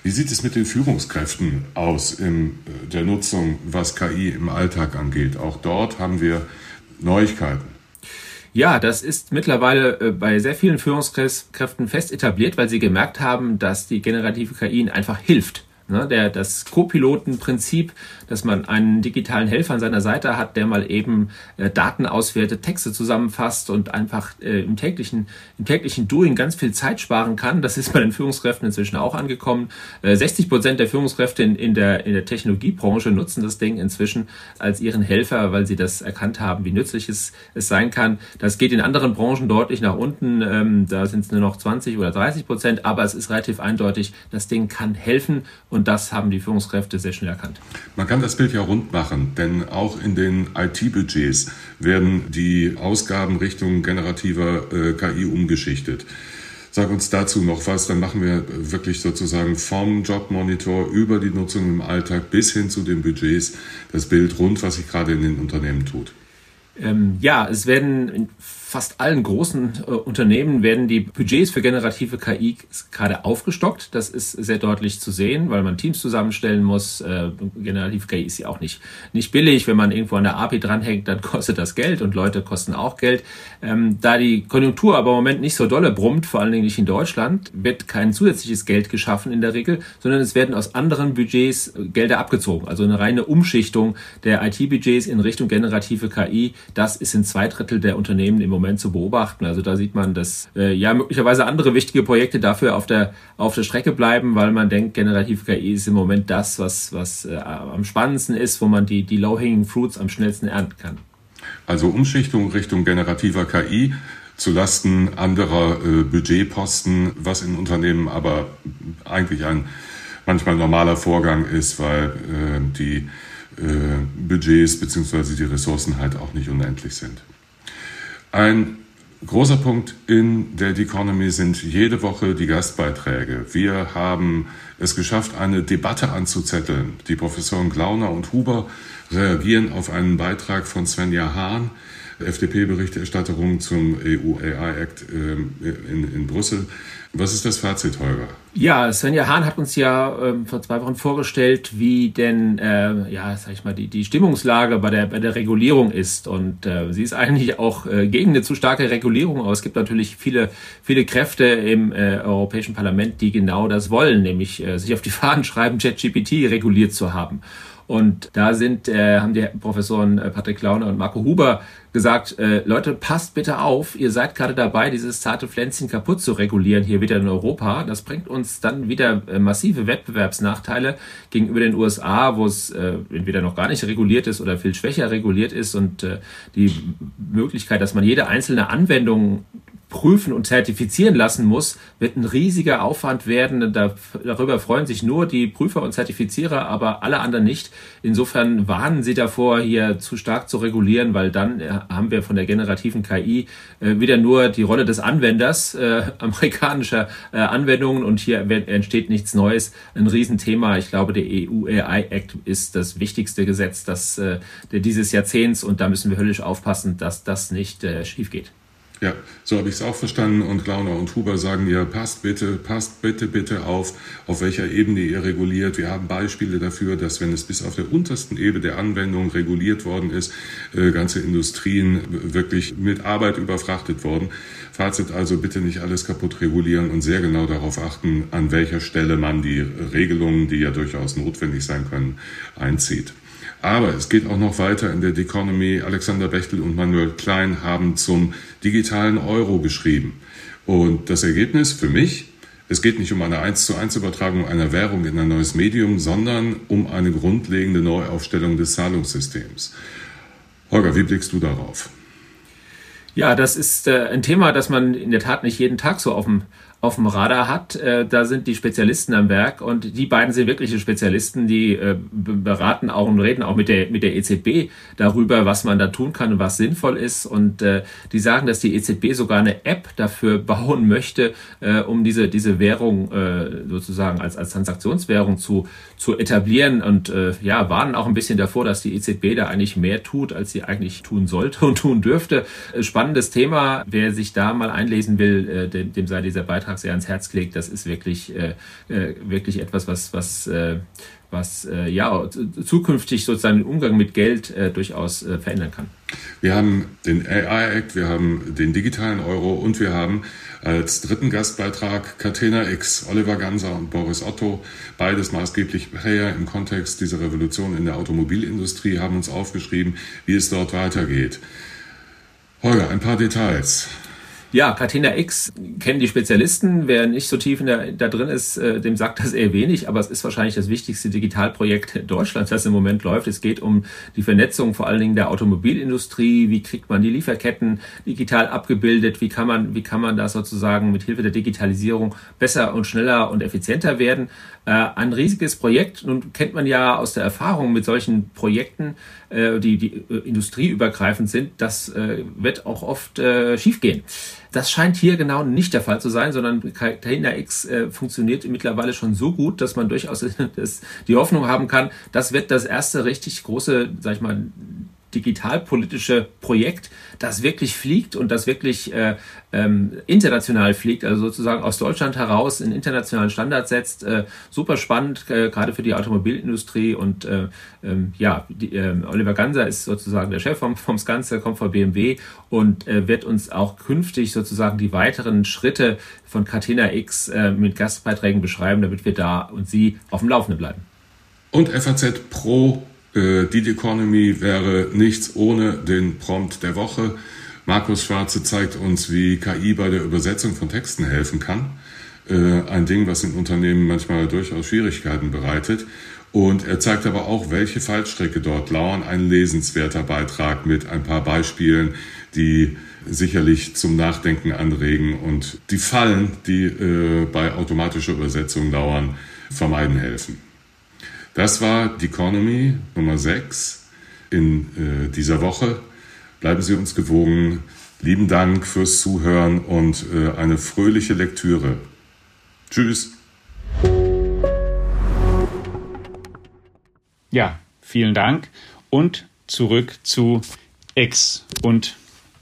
[0.04, 4.96] Wie sieht es mit den Führungskräften aus in äh, der Nutzung, was KI im Alltag
[4.96, 5.38] angeht?
[5.38, 6.46] Auch dort haben wir
[7.00, 7.72] Neuigkeiten.
[8.53, 13.59] Ja, das ist mittlerweile äh, bei sehr vielen Führungskräften fest etabliert, weil sie gemerkt haben,
[13.59, 17.91] dass die generative KI ihnen einfach hilft Ne, das Co-Piloten-Prinzip,
[18.27, 22.62] dass man einen digitalen Helfer an seiner Seite hat, der mal eben äh, Daten auswertet,
[22.62, 27.62] Texte zusammenfasst und einfach äh, im, täglichen, im täglichen Doing ganz viel Zeit sparen kann.
[27.62, 29.69] Das ist bei den Führungskräften inzwischen auch angekommen.
[30.01, 34.27] Äh, 60 Prozent der Führungskräfte in, in, der, in der Technologiebranche nutzen das Ding inzwischen
[34.59, 38.19] als ihren Helfer, weil sie das erkannt haben, wie nützlich es, es sein kann.
[38.39, 40.41] Das geht in anderen Branchen deutlich nach unten.
[40.41, 44.13] Ähm, da sind es nur noch 20 oder 30 Prozent, aber es ist relativ eindeutig,
[44.31, 47.59] das Ding kann helfen und das haben die Führungskräfte sehr schnell erkannt.
[47.95, 53.38] Man kann das Bild ja rund machen, denn auch in den IT-Budgets werden die Ausgaben
[53.38, 56.05] Richtung generativer äh, KI umgeschichtet.
[56.71, 61.65] Sag uns dazu noch was, dann machen wir wirklich sozusagen vom Jobmonitor über die Nutzung
[61.65, 63.53] im Alltag bis hin zu den Budgets
[63.91, 66.13] das Bild rund, was sich gerade in den Unternehmen tut.
[66.79, 68.29] Ähm, ja, es werden
[68.73, 72.57] fast allen großen äh, Unternehmen werden die Budgets für generative KI
[72.91, 73.93] gerade aufgestockt.
[73.93, 76.99] Das ist sehr deutlich zu sehen, weil man Teams zusammenstellen muss.
[76.99, 78.81] Äh, generative KI ist ja auch nicht,
[79.13, 79.67] nicht billig.
[79.67, 82.97] Wenn man irgendwo an der API dranhängt, dann kostet das Geld und Leute kosten auch
[82.97, 83.23] Geld.
[83.62, 86.79] Ähm, da die Konjunktur aber im Moment nicht so dolle brummt, vor allen Dingen nicht
[86.79, 91.13] in Deutschland, wird kein zusätzliches Geld geschaffen in der Regel, sondern es werden aus anderen
[91.13, 92.67] Budgets äh, Gelder abgezogen.
[92.67, 96.55] Also eine reine Umschichtung der IT-Budgets in Richtung generative KI.
[96.73, 99.45] Das ist in zwei Drittel der Unternehmen im Moment Moment zu beobachten.
[99.45, 103.56] Also da sieht man, dass äh, ja möglicherweise andere wichtige Projekte dafür auf der auf
[103.56, 107.36] der Strecke bleiben, weil man denkt, generative KI ist im Moment das, was was äh,
[107.36, 110.97] am spannendsten ist, wo man die die low-hanging fruits am schnellsten ernten kann.
[111.67, 113.93] Also Umschichtung Richtung generativer KI
[114.38, 118.47] zulasten anderer äh, Budgetposten, was in Unternehmen aber
[119.06, 119.65] eigentlich ein
[120.26, 123.10] manchmal normaler Vorgang ist, weil äh, die
[123.58, 125.36] äh, Budgets bzw.
[125.36, 127.21] die Ressourcen halt auch nicht unendlich sind.
[128.34, 128.80] Ein
[129.28, 133.46] großer Punkt in der Economy sind jede Woche die Gastbeiträge.
[133.52, 134.48] Wir haben
[134.80, 136.93] es geschafft, eine Debatte anzuzetteln.
[137.08, 138.65] Die Professoren Glauner und Huber
[139.12, 141.69] reagieren auf einen Beitrag von Svenja Hahn
[142.19, 146.65] FDP-Berichterstattung zum EU-AI-Act ähm, in, in Brüssel.
[147.15, 148.28] Was ist das Fazit, Holger?
[148.56, 153.38] Ja, Svenja Hahn hat uns ja ähm, vor zwei Wochen vorgestellt, wie denn, äh, ja,
[153.38, 156.28] sag ich mal, die, die Stimmungslage bei der, bei der Regulierung ist.
[156.28, 159.76] Und äh, sie ist eigentlich auch äh, gegen eine zu starke Regulierung, aber es gibt
[159.76, 160.49] natürlich viele,
[160.82, 165.12] viele Kräfte im äh, Europäischen Parlament, die genau das wollen, nämlich äh, sich auf die
[165.12, 167.41] Fahnen schreiben, ChatGPT reguliert zu haben.
[167.93, 172.63] Und da sind, äh, haben die Professoren äh, Patrick Launer und Marco Huber gesagt, äh,
[172.65, 177.01] Leute, passt bitte auf, ihr seid gerade dabei, dieses zarte Pflänzchen kaputt zu regulieren hier
[177.01, 177.84] wieder in Europa.
[177.84, 180.97] Das bringt uns dann wieder äh, massive Wettbewerbsnachteile
[181.29, 185.12] gegenüber den USA, wo es äh, entweder noch gar nicht reguliert ist oder viel schwächer
[185.12, 186.17] reguliert ist und äh,
[186.56, 186.73] die
[187.32, 189.45] Möglichkeit, dass man jede einzelne Anwendung
[189.93, 193.71] prüfen und zertifizieren lassen muss, wird ein riesiger Aufwand werden.
[193.71, 197.69] Da, darüber freuen sich nur die Prüfer und Zertifizierer, aber alle anderen nicht.
[198.01, 202.36] Insofern warnen sie davor, hier zu stark zu regulieren, weil dann äh, haben wir von
[202.36, 203.45] der generativen KI
[203.79, 209.36] äh, wieder nur die Rolle des Anwenders äh, amerikanischer äh, Anwendungen und hier entsteht nichts
[209.36, 209.73] Neues.
[209.93, 210.79] Ein Riesenthema.
[210.79, 214.19] Ich glaube, der EU AI Act ist das wichtigste Gesetz das,
[214.71, 218.51] dieses Jahrzehnts und da müssen wir höllisch aufpassen, dass das nicht schief geht.
[219.03, 220.41] Ja, so habe ich es auch verstanden.
[220.41, 225.01] Und Glauner und Huber sagen ja, passt bitte, passt bitte, bitte auf, auf welcher Ebene
[225.01, 225.77] ihr reguliert.
[225.77, 229.83] Wir haben Beispiele dafür, dass wenn es bis auf der untersten Ebene der Anwendung reguliert
[229.83, 230.31] worden ist,
[230.73, 231.99] äh, ganze Industrien
[232.33, 234.29] wirklich mit Arbeit überfrachtet worden.
[234.71, 239.17] Fazit also bitte nicht alles kaputt regulieren und sehr genau darauf achten, an welcher Stelle
[239.17, 242.19] man die Regelungen, die ja durchaus notwendig sein können,
[242.55, 243.11] einzieht.
[243.63, 245.80] Aber es geht auch noch weiter in der Economy.
[245.80, 250.19] Alexander Bechtel und Manuel Klein haben zum digitalen Euro geschrieben.
[250.65, 252.26] Und das Ergebnis für mich,
[252.67, 255.97] es geht nicht um eine 1 zu 1 Übertragung einer Währung in ein neues Medium,
[255.97, 259.73] sondern um eine grundlegende Neuaufstellung des Zahlungssystems.
[260.69, 261.89] Holger, wie blickst du darauf?
[263.15, 266.13] Ja, das ist äh, ein Thema, das man in der Tat nicht jeden Tag so
[266.13, 266.41] auf dem
[266.84, 267.78] auf dem Radar hat.
[267.78, 271.96] Äh, da sind die Spezialisten am Werk und die beiden sind wirkliche Spezialisten, die äh,
[272.12, 276.12] beraten auch und reden auch mit der, mit der EZB darüber, was man da tun
[276.12, 277.26] kann und was sinnvoll ist.
[277.26, 282.04] Und äh, die sagen, dass die EZB sogar eine App dafür bauen möchte, äh, um
[282.04, 285.65] diese, diese Währung äh, sozusagen als, als Transaktionswährung zu,
[285.96, 289.78] zu etablieren und äh, ja, warnen auch ein bisschen davor, dass die EZB da eigentlich
[289.78, 292.46] mehr tut, als sie eigentlich tun sollte und tun dürfte.
[292.74, 293.86] Äh, spannendes Thema.
[293.88, 297.07] Wer sich da mal einlesen will, äh, dem, dem sei dieser Beitrag Beitrag sehr ans
[297.07, 297.55] Herz gelegt.
[297.55, 298.55] Das ist wirklich, äh,
[298.89, 300.77] äh, wirklich etwas, was, was, äh,
[301.31, 302.29] was äh, ja,
[302.65, 305.88] zukünftig sozusagen den Umgang mit Geld äh, durchaus äh, verändern kann.
[306.41, 310.23] Wir haben den AI Act, wir haben den digitalen Euro und wir haben
[310.62, 314.63] als dritten Gastbeitrag Catena X, Oliver Ganser und Boris Otto,
[314.97, 320.49] beides maßgeblich Player im Kontext dieser Revolution in der Automobilindustrie, haben uns aufgeschrieben, wie es
[320.49, 321.39] dort weitergeht.
[322.62, 323.89] Holger, ein paar Details.
[324.53, 326.87] Ja, Catena X kennen die Spezialisten.
[326.87, 329.89] Wer nicht so tief in der, da drin ist, äh, dem sagt das eher wenig,
[329.89, 333.25] aber es ist wahrscheinlich das wichtigste Digitalprojekt Deutschlands, das im Moment läuft.
[333.25, 333.83] Es geht um
[334.15, 336.51] die Vernetzung vor allen Dingen der Automobilindustrie.
[336.51, 339.21] Wie kriegt man die Lieferketten digital abgebildet?
[339.21, 343.31] Wie kann man, wie kann man da sozusagen mit Hilfe der Digitalisierung besser und schneller
[343.31, 344.29] und effizienter werden?
[344.65, 346.06] Äh, ein riesiges Projekt.
[346.06, 348.95] Nun kennt man ja aus der Erfahrung mit solchen Projekten,
[349.30, 354.04] äh, die, die äh, industrieübergreifend sind, das äh, wird auch oft äh, schiefgehen.
[354.54, 358.93] Das scheint hier genau nicht der Fall zu sein, sondern Catalina X äh, funktioniert mittlerweile
[358.93, 363.04] schon so gut, dass man durchaus das, die Hoffnung haben kann, das wird das erste
[363.04, 364.45] richtig große, sag ich mal,
[365.13, 369.15] digitalpolitische Projekt, das wirklich fliegt und das wirklich äh,
[369.52, 374.04] ähm, international fliegt, also sozusagen aus Deutschland heraus in internationalen Standard setzt.
[374.04, 376.95] Äh, super spannend, äh, gerade für die Automobilindustrie.
[376.95, 377.47] Und äh,
[377.84, 381.71] ähm, ja, die, äh, Oliver Ganser ist sozusagen der Chef vom, vom Skanze, kommt von
[381.71, 382.17] BMW
[382.49, 387.76] und äh, wird uns auch künftig sozusagen die weiteren Schritte von Catena X äh, mit
[387.76, 390.82] Gastbeiträgen beschreiben, damit wir da und Sie auf dem Laufenden bleiben.
[391.52, 392.82] Und FAZ Pro
[393.15, 397.15] äh, die Economy wäre nichts ohne den Prompt der Woche.
[397.65, 401.71] Markus Schwarze zeigt uns, wie KI bei der Übersetzung von Texten helfen kann.
[402.30, 405.86] Äh, ein Ding, was in Unternehmen manchmal durchaus Schwierigkeiten bereitet.
[406.32, 409.04] Und er zeigt aber auch, welche Fallstrecke dort lauern.
[409.04, 411.93] Ein lesenswerter Beitrag mit ein paar Beispielen,
[412.36, 419.15] die sicherlich zum Nachdenken anregen und die Fallen, die äh, bei automatischer Übersetzung lauern,
[419.52, 420.38] vermeiden helfen.
[421.34, 423.89] Das war die Economy Nummer 6
[424.30, 425.80] in äh, dieser Woche.
[426.39, 427.63] Bleiben Sie uns gewogen.
[428.02, 431.78] Lieben Dank fürs Zuhören und äh, eine fröhliche Lektüre.
[432.69, 433.13] Tschüss.
[437.32, 438.50] Ja, vielen Dank
[438.91, 440.41] und zurück zu
[440.93, 441.96] X und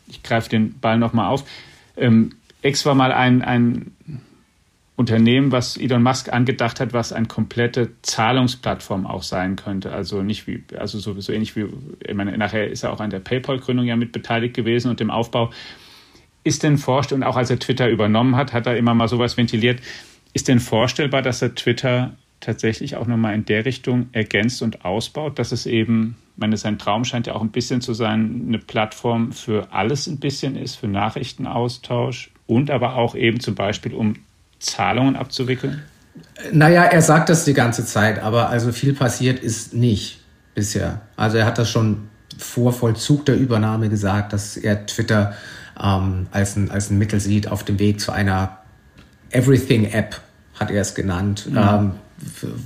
[0.08, 1.46] ich greife den Ball nochmal auf.
[1.96, 3.92] Ähm, X war mal ein, ein
[5.02, 9.92] Unternehmen, was Elon Musk angedacht hat, was eine komplette Zahlungsplattform auch sein könnte.
[9.92, 11.66] Also nicht wie, also so, ähnlich wie,
[12.08, 15.10] ich meine, nachher ist er auch an der PayPal-Gründung ja mit beteiligt gewesen und dem
[15.10, 15.50] Aufbau.
[16.44, 19.38] Ist denn vorstellbar, und auch als er Twitter übernommen hat, hat er immer mal sowas
[19.38, 19.80] ventiliert,
[20.34, 25.40] ist denn vorstellbar, dass er Twitter tatsächlich auch nochmal in der Richtung ergänzt und ausbaut,
[25.40, 28.60] dass es eben, ich meine, sein Traum scheint ja auch ein bisschen zu sein, eine
[28.60, 34.16] Plattform für alles ein bisschen ist, für Nachrichtenaustausch und aber auch eben zum Beispiel um
[34.62, 35.82] Zahlungen abzuwickeln?
[36.52, 40.20] Naja, er sagt das die ganze Zeit, aber also viel passiert ist nicht
[40.56, 41.02] bisher.
[41.16, 45.34] Also er hat das schon vor Vollzug der Übernahme gesagt, dass er Twitter
[45.82, 48.58] ähm, als, ein, als ein Mittel sieht auf dem Weg zu einer
[49.32, 50.20] Everything-App,
[50.60, 51.58] hat er es genannt, mhm.
[51.58, 51.92] ähm,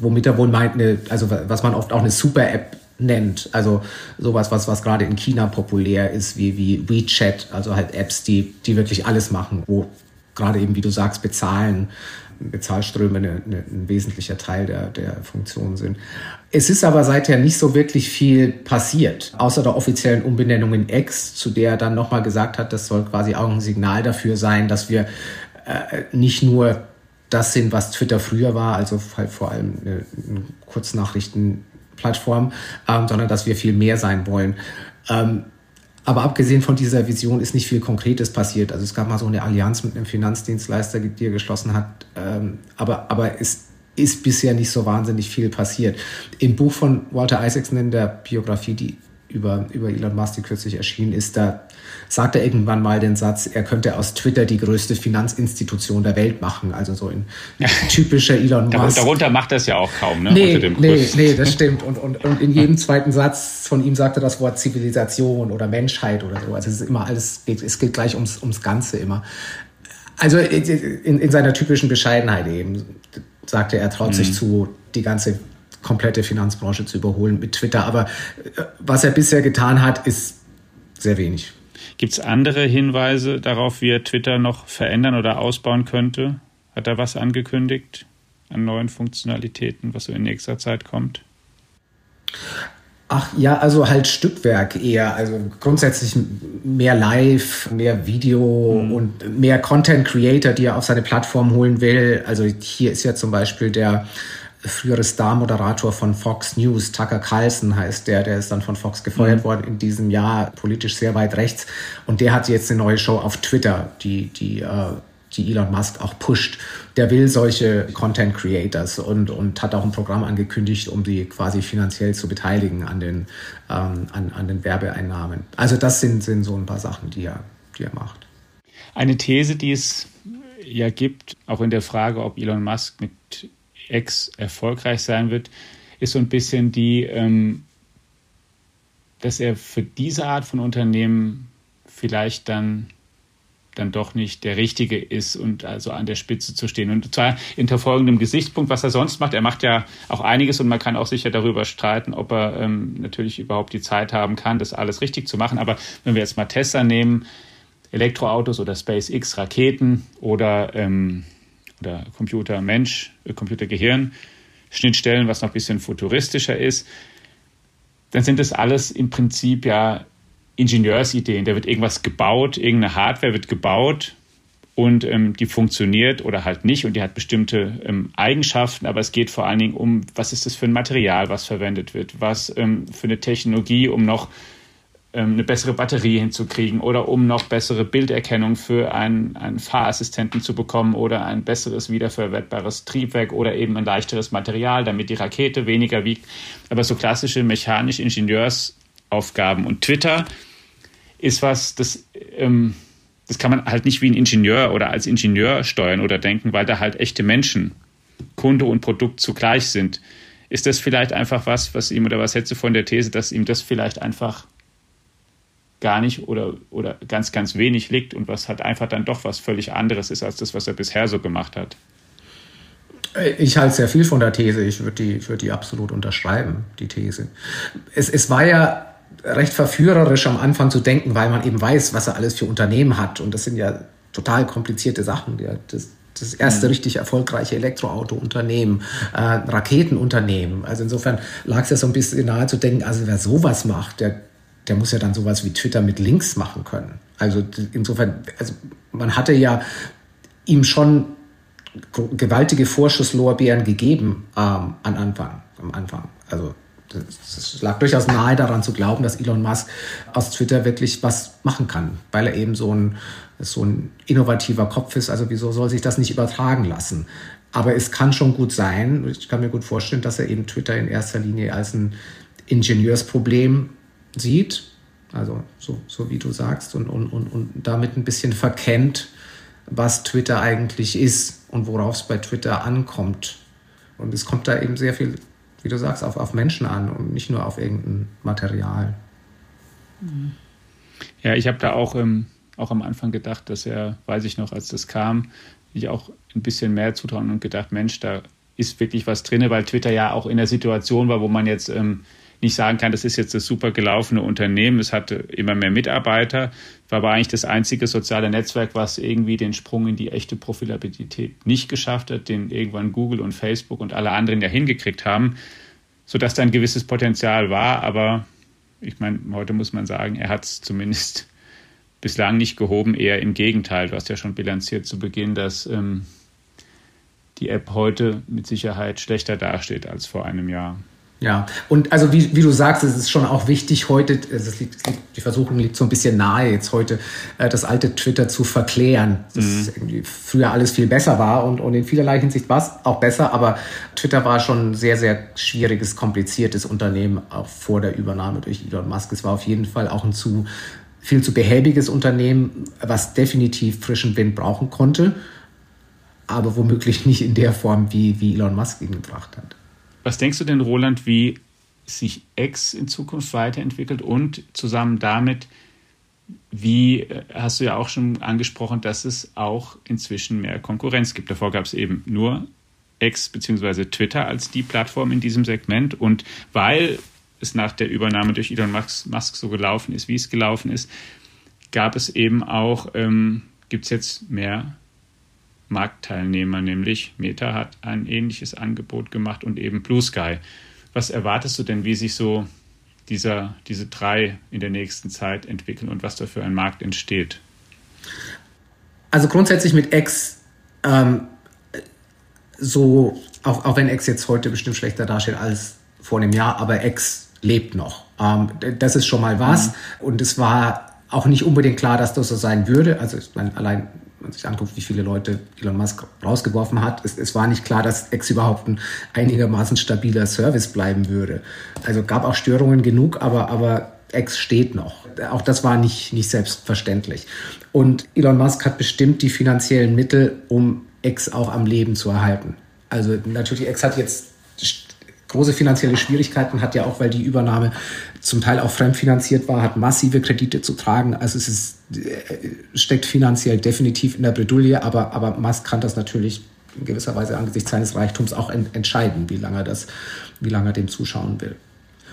[0.01, 3.49] womit er wohl meint, eine, also was man oft auch eine Super-App nennt.
[3.51, 3.84] Also
[4.17, 8.55] sowas, was, was gerade in China populär ist, wie, wie WeChat, also halt Apps, die,
[8.65, 9.88] die wirklich alles machen, wo
[10.36, 11.89] gerade eben, wie du sagst, bezahlen,
[12.39, 15.98] Bezahlströme eine, eine, ein wesentlicher Teil der, der Funktion sind.
[16.52, 21.36] Es ist aber seither nicht so wirklich viel passiert, außer der offiziellen Umbenennung in X,
[21.36, 24.67] zu der er dann nochmal gesagt hat, das soll quasi auch ein Signal dafür sein,
[24.67, 25.08] dass wir
[25.65, 26.84] äh, nicht nur
[27.30, 32.52] das sind, was Twitter früher war, also halt vor allem eine, eine Kurznachrichtenplattform,
[32.88, 34.56] ähm, sondern dass wir viel mehr sein wollen.
[35.10, 35.45] Ähm,
[36.06, 38.72] aber abgesehen von dieser Vision ist nicht viel Konkretes passiert.
[38.72, 42.06] Also es gab mal so eine Allianz mit einem Finanzdienstleister, die er geschlossen hat.
[42.15, 43.65] Ähm, aber, aber es
[43.96, 45.98] ist bisher nicht so wahnsinnig viel passiert.
[46.38, 48.98] Im Buch von Walter Isaacson in der Biografie, die
[49.36, 51.62] über, über Elon Musk, die kürzlich erschienen ist, da
[52.08, 56.41] sagt er irgendwann mal den Satz, er könnte aus Twitter die größte Finanzinstitution der Welt
[56.41, 56.74] machen.
[56.74, 57.26] Also so in
[57.89, 58.98] typischer Elon Musk.
[58.98, 60.32] Darunter macht er es ja auch kaum, ne?
[60.32, 61.84] Nee, nee, nee, das stimmt.
[61.84, 65.67] Und, und, und in jedem zweiten Satz von ihm sagt er das Wort Zivilisation oder
[65.67, 66.56] Menschheit oder so.
[66.56, 69.24] Also es ist immer alles, es geht gleich ums, ums Ganze immer.
[70.17, 72.86] Also in, in seiner typischen Bescheidenheit eben,
[73.45, 74.13] sagte er, er traut mhm.
[74.13, 75.39] sich zu, die ganze
[75.86, 77.86] komplette Finanzbranche zu überholen mit Twitter.
[77.86, 80.41] Aber äh, was er bisher getan hat, ist
[80.98, 81.54] sehr wenig.
[81.98, 86.39] Gibt es andere Hinweise darauf, wie er Twitter noch verändern oder ausbauen könnte?
[86.76, 88.08] Hat er was angekündigt
[88.50, 91.21] an neuen Funktionalitäten, was so in nächster Zeit kommt?
[93.08, 95.15] Ach ja, also halt Stückwerk eher.
[95.15, 96.15] Also grundsätzlich
[96.63, 98.91] mehr Live, mehr Video mhm.
[98.91, 102.24] und mehr Content Creator, die er auf seine Plattform holen will.
[102.26, 104.08] Also hier ist ja zum Beispiel der
[104.67, 109.39] frühere Star-Moderator von Fox News, Tucker Carlson heißt der, der ist dann von Fox gefeuert
[109.39, 109.43] mhm.
[109.43, 111.67] worden in diesem Jahr, politisch sehr weit rechts.
[112.06, 114.93] Und der hat jetzt eine neue Show auf Twitter, die, die, äh,
[115.34, 116.58] die Elon Musk auch pusht.
[116.97, 121.62] Der will solche Content Creators und, und hat auch ein Programm angekündigt, um die quasi
[121.62, 123.28] finanziell zu beteiligen an den,
[123.69, 125.41] ähm, an, an den Werbeeinnahmen.
[125.56, 127.41] Also das sind, sind so ein paar Sachen, die er,
[127.78, 128.25] die er macht.
[128.93, 130.08] Eine These, die es
[130.65, 133.12] ja gibt, auch in der Frage, ob Elon Musk mit
[133.89, 135.50] X erfolgreich sein wird,
[136.00, 137.63] ist so ein bisschen die, ähm,
[139.19, 141.48] dass er für diese Art von Unternehmen
[141.86, 142.88] vielleicht dann
[143.76, 146.89] dann doch nicht der Richtige ist und also an der Spitze zu stehen.
[146.89, 149.34] Und zwar hinter folgendem Gesichtspunkt, was er sonst macht.
[149.34, 152.95] Er macht ja auch einiges und man kann auch sicher darüber streiten, ob er ähm,
[153.00, 155.58] natürlich überhaupt die Zeit haben kann, das alles richtig zu machen.
[155.58, 157.26] Aber wenn wir jetzt mal Tesla nehmen,
[157.91, 161.24] Elektroautos oder SpaceX, Raketen oder ähm,
[161.82, 164.14] oder Computer-Mensch, äh, Computer-Gehirn,
[164.70, 166.88] Schnittstellen, was noch ein bisschen futuristischer ist,
[168.12, 170.06] dann sind das alles im Prinzip ja
[170.56, 171.46] Ingenieursideen.
[171.46, 174.16] Da wird irgendwas gebaut, irgendeine Hardware wird gebaut
[174.76, 179.12] und ähm, die funktioniert oder halt nicht und die hat bestimmte ähm, Eigenschaften, aber es
[179.12, 182.56] geht vor allen Dingen um, was ist das für ein Material, was verwendet wird, was
[182.58, 184.30] ähm, für eine Technologie, um noch
[185.21, 190.93] eine bessere Batterie hinzukriegen oder um noch bessere Bilderkennung für einen, einen Fahrassistenten zu bekommen
[190.93, 196.28] oder ein besseres wiederverwertbares Triebwerk oder eben ein leichteres Material, damit die Rakete weniger wiegt.
[196.69, 199.65] Aber so klassische mechanisch-Ingenieursaufgaben.
[199.65, 200.25] Und Twitter
[201.17, 202.75] ist was, das, ähm,
[203.28, 206.65] das kann man halt nicht wie ein Ingenieur oder als Ingenieur steuern oder denken, weil
[206.65, 207.71] da halt echte Menschen,
[208.36, 210.01] Kunde und Produkt zugleich sind.
[210.49, 213.32] Ist das vielleicht einfach was, was ihm oder was hättest du von der These, dass
[213.32, 214.45] ihm das vielleicht einfach
[215.86, 219.38] gar nicht oder, oder ganz, ganz wenig liegt und was halt einfach dann doch was
[219.38, 221.78] völlig anderes ist als das, was er bisher so gemacht hat.
[223.38, 224.63] Ich halte sehr viel von der These.
[224.63, 227.28] Ich würde die, würd die absolut unterschreiben, die These.
[227.93, 232.08] Es, es war ja recht verführerisch am Anfang zu denken, weil man eben weiß, was
[232.08, 233.19] er alles für Unternehmen hat.
[233.19, 233.81] Und das sind ja
[234.12, 235.38] total komplizierte Sachen.
[235.38, 236.71] Ja, das, das erste mhm.
[236.71, 238.81] richtig erfolgreiche Elektroauto-Unternehmen,
[239.13, 240.65] äh, Raketenunternehmen.
[240.65, 244.00] Also insofern lag es ja so ein bisschen nahe zu denken, also wer sowas macht,
[244.00, 244.21] der
[244.68, 247.00] der muss ja dann sowas wie Twitter mit Links machen können.
[247.18, 247.44] Also
[247.74, 248.54] insofern, also
[248.92, 249.62] man hatte ja
[250.46, 251.06] ihm schon
[252.18, 256.10] gewaltige Vorschusslorbeeren gegeben ähm, an Anfang, am Anfang.
[256.30, 256.56] Also
[256.94, 259.68] es lag durchaus nahe daran zu glauben, dass Elon Musk
[260.13, 262.98] aus Twitter wirklich was machen kann, weil er eben so ein,
[263.40, 265.10] so ein innovativer Kopf ist.
[265.10, 267.08] Also wieso soll sich das nicht übertragen lassen?
[267.52, 270.78] Aber es kann schon gut sein, ich kann mir gut vorstellen, dass er eben Twitter
[270.78, 271.94] in erster Linie als ein
[272.48, 273.70] Ingenieursproblem
[274.16, 274.63] sieht,
[275.13, 279.10] also so, so wie du sagst, und, und, und, und damit ein bisschen verkennt,
[279.68, 283.38] was Twitter eigentlich ist und worauf es bei Twitter ankommt.
[283.98, 285.16] Und es kommt da eben sehr viel,
[285.63, 288.94] wie du sagst, auf, auf Menschen an und nicht nur auf irgendein Material.
[291.24, 294.52] Ja, ich habe da auch, ähm, auch am Anfang gedacht, dass er, weiß ich noch,
[294.52, 295.32] als das kam,
[295.74, 298.22] ich auch ein bisschen mehr zutrauen und gedacht, Mensch, da
[298.58, 301.70] ist wirklich was drin, weil Twitter ja auch in der Situation war, wo man jetzt
[301.70, 302.06] ähm,
[302.46, 306.52] nicht sagen kann, das ist jetzt das super gelaufene Unternehmen, es hatte immer mehr Mitarbeiter,
[306.87, 311.46] war aber eigentlich das einzige soziale Netzwerk, was irgendwie den Sprung in die echte Profilabilität
[311.46, 315.35] nicht geschafft hat, den irgendwann Google und Facebook und alle anderen ja hingekriegt haben,
[316.06, 318.25] sodass da ein gewisses Potenzial war, aber
[318.79, 321.27] ich meine, heute muss man sagen, er hat es zumindest
[322.02, 323.89] bislang nicht gehoben, eher im Gegenteil.
[323.89, 326.06] Du hast ja schon bilanziert zu Beginn, dass ähm,
[327.39, 330.77] die App heute mit Sicherheit schlechter dasteht als vor einem Jahr.
[331.22, 334.84] Ja, und also wie, wie du sagst, es ist schon auch wichtig heute, es liegt,
[335.16, 337.00] die Versuchung liegt so ein bisschen nahe, jetzt heute
[337.38, 339.70] äh, das alte Twitter zu verklären, dass mhm.
[339.76, 343.34] irgendwie früher alles viel besser war und, und in vielerlei Hinsicht war es auch besser,
[343.34, 343.58] aber
[343.96, 348.90] Twitter war schon ein sehr, sehr schwieriges, kompliziertes Unternehmen, auch vor der Übernahme durch Elon
[348.90, 349.13] Musk.
[349.13, 350.46] Es war auf jeden Fall auch ein zu
[351.00, 355.16] viel zu behäbiges Unternehmen, was definitiv frischen Wind brauchen konnte,
[356.28, 359.56] aber womöglich nicht in der Form, wie, wie Elon Musk ihn gebracht hat.
[360.06, 361.39] Was denkst du denn, Roland, wie
[361.87, 365.47] sich X in Zukunft weiterentwickelt und zusammen damit,
[366.51, 371.31] wie äh, hast du ja auch schon angesprochen, dass es auch inzwischen mehr Konkurrenz gibt.
[371.31, 372.47] Davor gab es eben nur
[372.99, 373.85] X bzw.
[373.85, 376.99] Twitter als die Plattform in diesem Segment und weil
[377.39, 380.87] es nach der Übernahme durch Elon Musk so gelaufen ist, wie es gelaufen ist,
[381.71, 384.75] gab es eben auch, ähm, gibt es jetzt mehr
[385.70, 390.38] Marktteilnehmer, nämlich Meta hat ein ähnliches Angebot gemacht und eben Blue Sky.
[390.94, 392.48] Was erwartest du denn, wie sich so
[393.10, 397.40] dieser, diese drei in der nächsten Zeit entwickeln und was da für ein Markt entsteht?
[399.12, 400.42] Also grundsätzlich mit X,
[400.84, 401.28] ähm,
[402.58, 406.86] so, auch, auch wenn X jetzt heute bestimmt schlechter dasteht als vor einem Jahr, aber
[406.86, 408.06] X lebt noch.
[408.20, 409.68] Ähm, das ist schon mal was.
[409.68, 409.74] Mhm.
[410.02, 413.00] Und es war auch nicht unbedingt klar, dass das so sein würde.
[413.00, 413.88] Also ich meine, allein
[414.26, 417.84] man sich anguckt, wie viele Leute Elon Musk rausgeworfen hat, es, es war nicht klar,
[417.84, 418.80] dass X überhaupt ein
[419.13, 421.42] einigermaßen stabiler Service bleiben würde.
[421.86, 425.06] Also gab auch Störungen genug, aber, aber X steht noch.
[425.32, 427.28] Auch das war nicht, nicht selbstverständlich.
[427.71, 432.58] Und Elon Musk hat bestimmt die finanziellen Mittel, um X auch am Leben zu erhalten.
[432.90, 434.26] Also natürlich, X hat jetzt
[435.28, 437.71] große finanzielle Schwierigkeiten, hat ja auch, weil die Übernahme
[438.21, 441.15] zum Teil auch fremdfinanziert war, hat massive Kredite zu tragen.
[441.15, 445.96] Also es ist, äh, steckt finanziell definitiv in der Bredouille, aber, aber Musk kann das
[445.96, 446.44] natürlich
[446.78, 449.88] in gewisser Weise angesichts seines Reichtums auch entscheiden, wie lange er das,
[450.40, 451.56] wie lange er dem zuschauen will.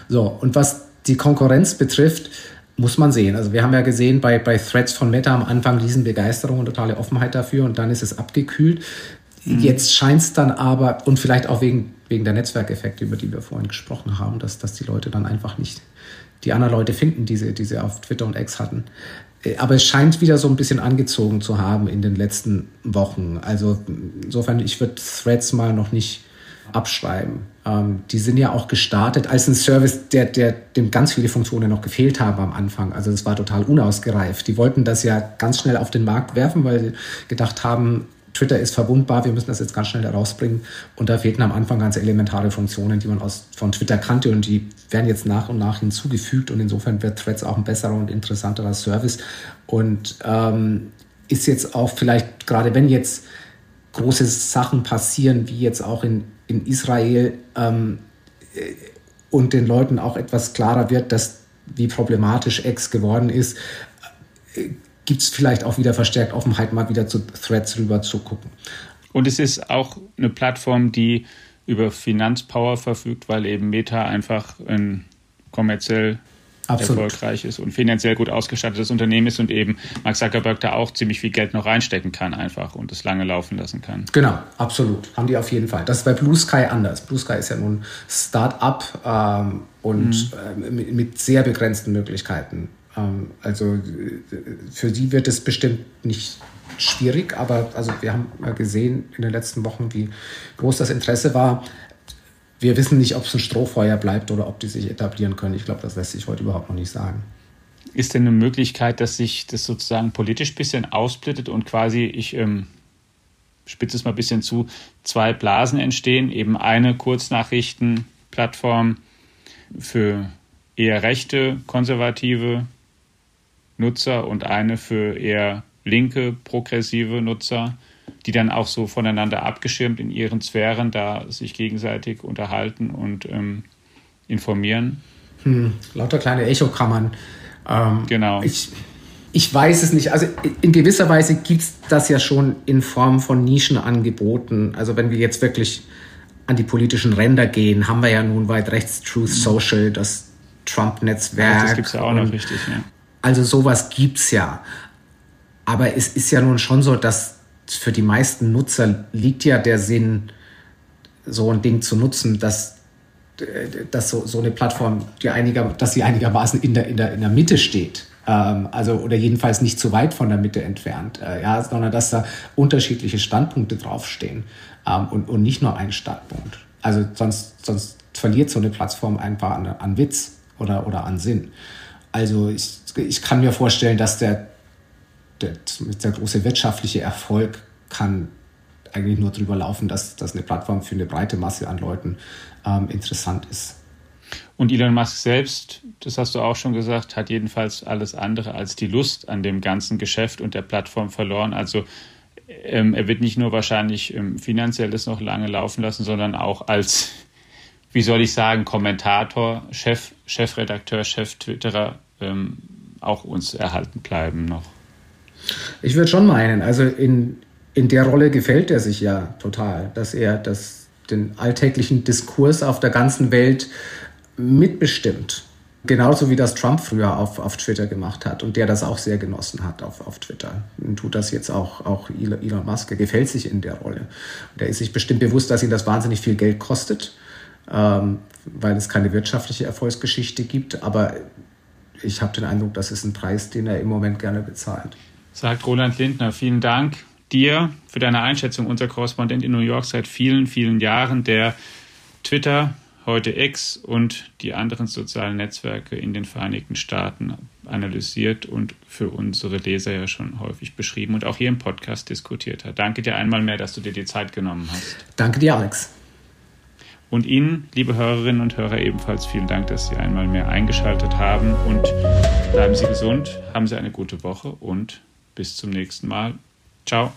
[0.09, 2.31] So, und was die Konkurrenz betrifft,
[2.77, 3.37] muss man sehen.
[3.37, 6.97] Also wir haben ja gesehen bei, bei Threads von Meta am Anfang Riesenbegeisterung und totale
[6.97, 8.83] Offenheit dafür und dann ist es abgekühlt.
[9.45, 9.61] Mhm.
[9.61, 13.41] Jetzt scheint es dann aber, und vielleicht auch wegen, wegen der Netzwerkeffekte, über die wir
[13.41, 15.81] vorhin gesprochen haben, dass, dass die Leute dann einfach nicht
[16.45, 18.85] die anderen Leute finden, die sie, die sie auf Twitter und X hatten.
[19.43, 23.39] Äh, aber es scheint wieder so ein bisschen angezogen zu haben in den letzten Wochen.
[23.41, 23.79] Also
[24.23, 26.25] insofern, ich würde Threads mal noch nicht
[26.73, 27.41] abschreiben.
[27.65, 31.71] Ähm, die sind ja auch gestartet als ein Service, der, der dem ganz viele Funktionen
[31.71, 32.93] noch gefehlt haben am Anfang.
[32.93, 34.47] Also es war total unausgereift.
[34.49, 36.93] Die wollten das ja ganz schnell auf den Markt werfen, weil sie
[37.29, 40.63] gedacht haben, Twitter ist verwundbar, wir müssen das jetzt ganz schnell herausbringen.
[40.97, 44.47] Und da fehlten am Anfang ganz elementare Funktionen, die man aus, von Twitter kannte und
[44.47, 46.51] die werden jetzt nach und nach hinzugefügt.
[46.51, 49.19] Und insofern wird Threads auch ein besserer und interessanterer Service.
[49.67, 50.93] Und ähm,
[51.29, 53.25] ist jetzt auch vielleicht, gerade wenn jetzt
[53.93, 57.99] große Sachen passieren, wie jetzt auch in, in Israel ähm,
[58.55, 58.75] äh,
[59.31, 63.57] und den Leuten auch etwas klarer wird, dass wie problematisch X geworden ist,
[64.55, 64.71] äh,
[65.05, 68.51] gibt es vielleicht auch wieder verstärkt Offenheit, mal wieder zu Threads rüber zu gucken.
[69.13, 71.27] Und es ist auch eine Plattform, die
[71.67, 75.05] über Finanzpower verfügt, weil eben Meta einfach ein
[75.51, 76.19] kommerziell
[76.69, 77.03] Absolut.
[77.03, 81.21] erfolgreich ist und finanziell gut ausgestattetes Unternehmen ist und eben Mark Zuckerberg da auch ziemlich
[81.21, 84.05] viel Geld noch reinstecken kann einfach und es lange laufen lassen kann.
[84.13, 85.09] Genau, absolut.
[85.17, 85.85] Haben die auf jeden Fall.
[85.85, 87.01] Das ist bei Blue Sky anders.
[87.01, 90.65] Blue Sky ist ja nun Start-up ähm, und mhm.
[90.65, 92.69] äh, mit, mit, sehr begrenzten Möglichkeiten.
[92.97, 93.79] Ähm, also
[94.71, 96.39] für sie wird es bestimmt nicht
[96.79, 98.27] schwierig, aber also wir haben
[98.57, 100.09] gesehen in den letzten Wochen, wie
[100.57, 101.63] groß das Interesse war
[102.63, 105.55] wir wissen nicht, ob es ein Strohfeuer bleibt oder ob die sich etablieren können.
[105.55, 107.25] Ich glaube, das lässt sich heute überhaupt noch nicht sagen.
[107.93, 112.35] Ist denn eine Möglichkeit, dass sich das sozusagen politisch ein bisschen ausblittet und quasi, ich
[112.35, 112.69] ähm,
[113.67, 114.69] spitze es mal ein bisschen zu,
[115.03, 116.31] zwei Blasen entstehen?
[116.31, 118.99] Eben eine Kurznachrichtenplattform
[119.77, 120.31] für
[120.77, 122.65] eher rechte, konservative
[123.83, 127.77] Nutzer und eine für eher linke, progressive Nutzer
[128.27, 133.65] die dann auch so voneinander abgeschirmt in ihren Sphären da sich gegenseitig unterhalten und ähm,
[134.29, 135.01] informieren.
[135.43, 137.13] Hm, lauter kleine Echokammern.
[137.69, 138.43] Ähm, genau.
[138.43, 138.71] Ich,
[139.33, 140.13] ich weiß es nicht.
[140.13, 140.27] Also
[140.61, 144.77] in gewisser Weise gibt es das ja schon in Form von Nischenangeboten.
[144.77, 145.83] Also wenn wir jetzt wirklich
[146.47, 150.31] an die politischen Ränder gehen, haben wir ja nun weit rechts Truth Social, das
[150.65, 151.63] Trump-Netzwerk.
[151.63, 152.85] Das gibt es ja auch noch richtig, ja.
[153.23, 154.63] Also sowas gibt es ja.
[155.65, 157.37] Aber es ist ja nun schon so, dass
[157.69, 160.31] für die meisten Nutzer liegt ja der Sinn,
[161.25, 162.79] so ein Ding zu nutzen, dass,
[163.91, 167.21] dass so, so eine Plattform, die einiger, dass sie einigermaßen in der, in der, in
[167.21, 168.07] der Mitte steht.
[168.27, 172.11] Ähm, also, oder jedenfalls nicht zu weit von der Mitte entfernt, äh, ja, sondern dass
[172.11, 172.25] da
[172.57, 174.45] unterschiedliche Standpunkte draufstehen
[174.87, 176.59] ähm, und, und nicht nur ein Standpunkt.
[176.83, 181.53] Also sonst, sonst verliert so eine Plattform einfach an, an Witz oder, oder an Sinn.
[182.13, 184.49] Also ich, ich kann mir vorstellen, dass der,
[185.41, 185.57] der,
[186.03, 188.29] der große wirtschaftliche Erfolg kann
[188.93, 192.19] eigentlich nur darüber laufen, dass, dass eine Plattform für eine breite Masse an Leuten
[192.67, 193.77] ähm, interessant ist.
[194.57, 198.77] Und Elon Musk selbst, das hast du auch schon gesagt, hat jedenfalls alles andere als
[198.77, 201.53] die Lust an dem ganzen Geschäft und der Plattform verloren.
[201.53, 201.85] Also
[202.65, 207.11] ähm, er wird nicht nur wahrscheinlich ähm, finanzielles noch lange laufen lassen, sondern auch als,
[207.93, 212.59] wie soll ich sagen, Kommentator, Chef, Chefredakteur, Chef-Twitterer ähm,
[213.01, 214.65] auch uns erhalten bleiben noch.
[215.83, 217.39] Ich würde schon meinen, also in,
[217.75, 222.81] in der Rolle gefällt er sich ja total, dass er das, den alltäglichen Diskurs auf
[222.81, 223.69] der ganzen Welt
[224.37, 225.45] mitbestimmt.
[225.85, 229.19] Genauso wie das Trump früher auf, auf Twitter gemacht hat und der das auch sehr
[229.19, 230.63] genossen hat auf, auf Twitter.
[230.79, 232.97] Und tut das jetzt auch, auch Elon Musk.
[232.97, 234.07] Gefällt sich in der Rolle.
[234.55, 237.17] Und er ist sich bestimmt bewusst, dass ihn das wahnsinnig viel Geld kostet,
[237.69, 240.85] ähm, weil es keine wirtschaftliche Erfolgsgeschichte gibt.
[240.85, 241.17] Aber
[242.03, 244.97] ich habe den Eindruck, das ist ein Preis, den er im Moment gerne bezahlt
[245.33, 246.33] sagt Roland Lindner.
[246.33, 246.97] Vielen Dank
[247.33, 251.55] dir für deine Einschätzung, unser Korrespondent in New York seit vielen, vielen Jahren, der
[252.23, 252.75] Twitter,
[253.07, 257.35] heute X und die anderen sozialen Netzwerke in den Vereinigten Staaten
[257.67, 262.65] analysiert und für unsere Leser ja schon häufig beschrieben und auch hier im Podcast diskutiert
[262.65, 262.79] hat.
[262.79, 264.97] Danke dir einmal mehr, dass du dir die Zeit genommen hast.
[265.17, 265.91] Danke dir, Alex.
[267.13, 271.53] Und Ihnen, liebe Hörerinnen und Hörer, ebenfalls vielen Dank, dass Sie einmal mehr eingeschaltet haben
[271.67, 271.83] und
[272.53, 275.03] bleiben Sie gesund, haben Sie eine gute Woche und
[275.35, 276.33] bis zum nächsten Mal.
[276.87, 277.13] Ciao.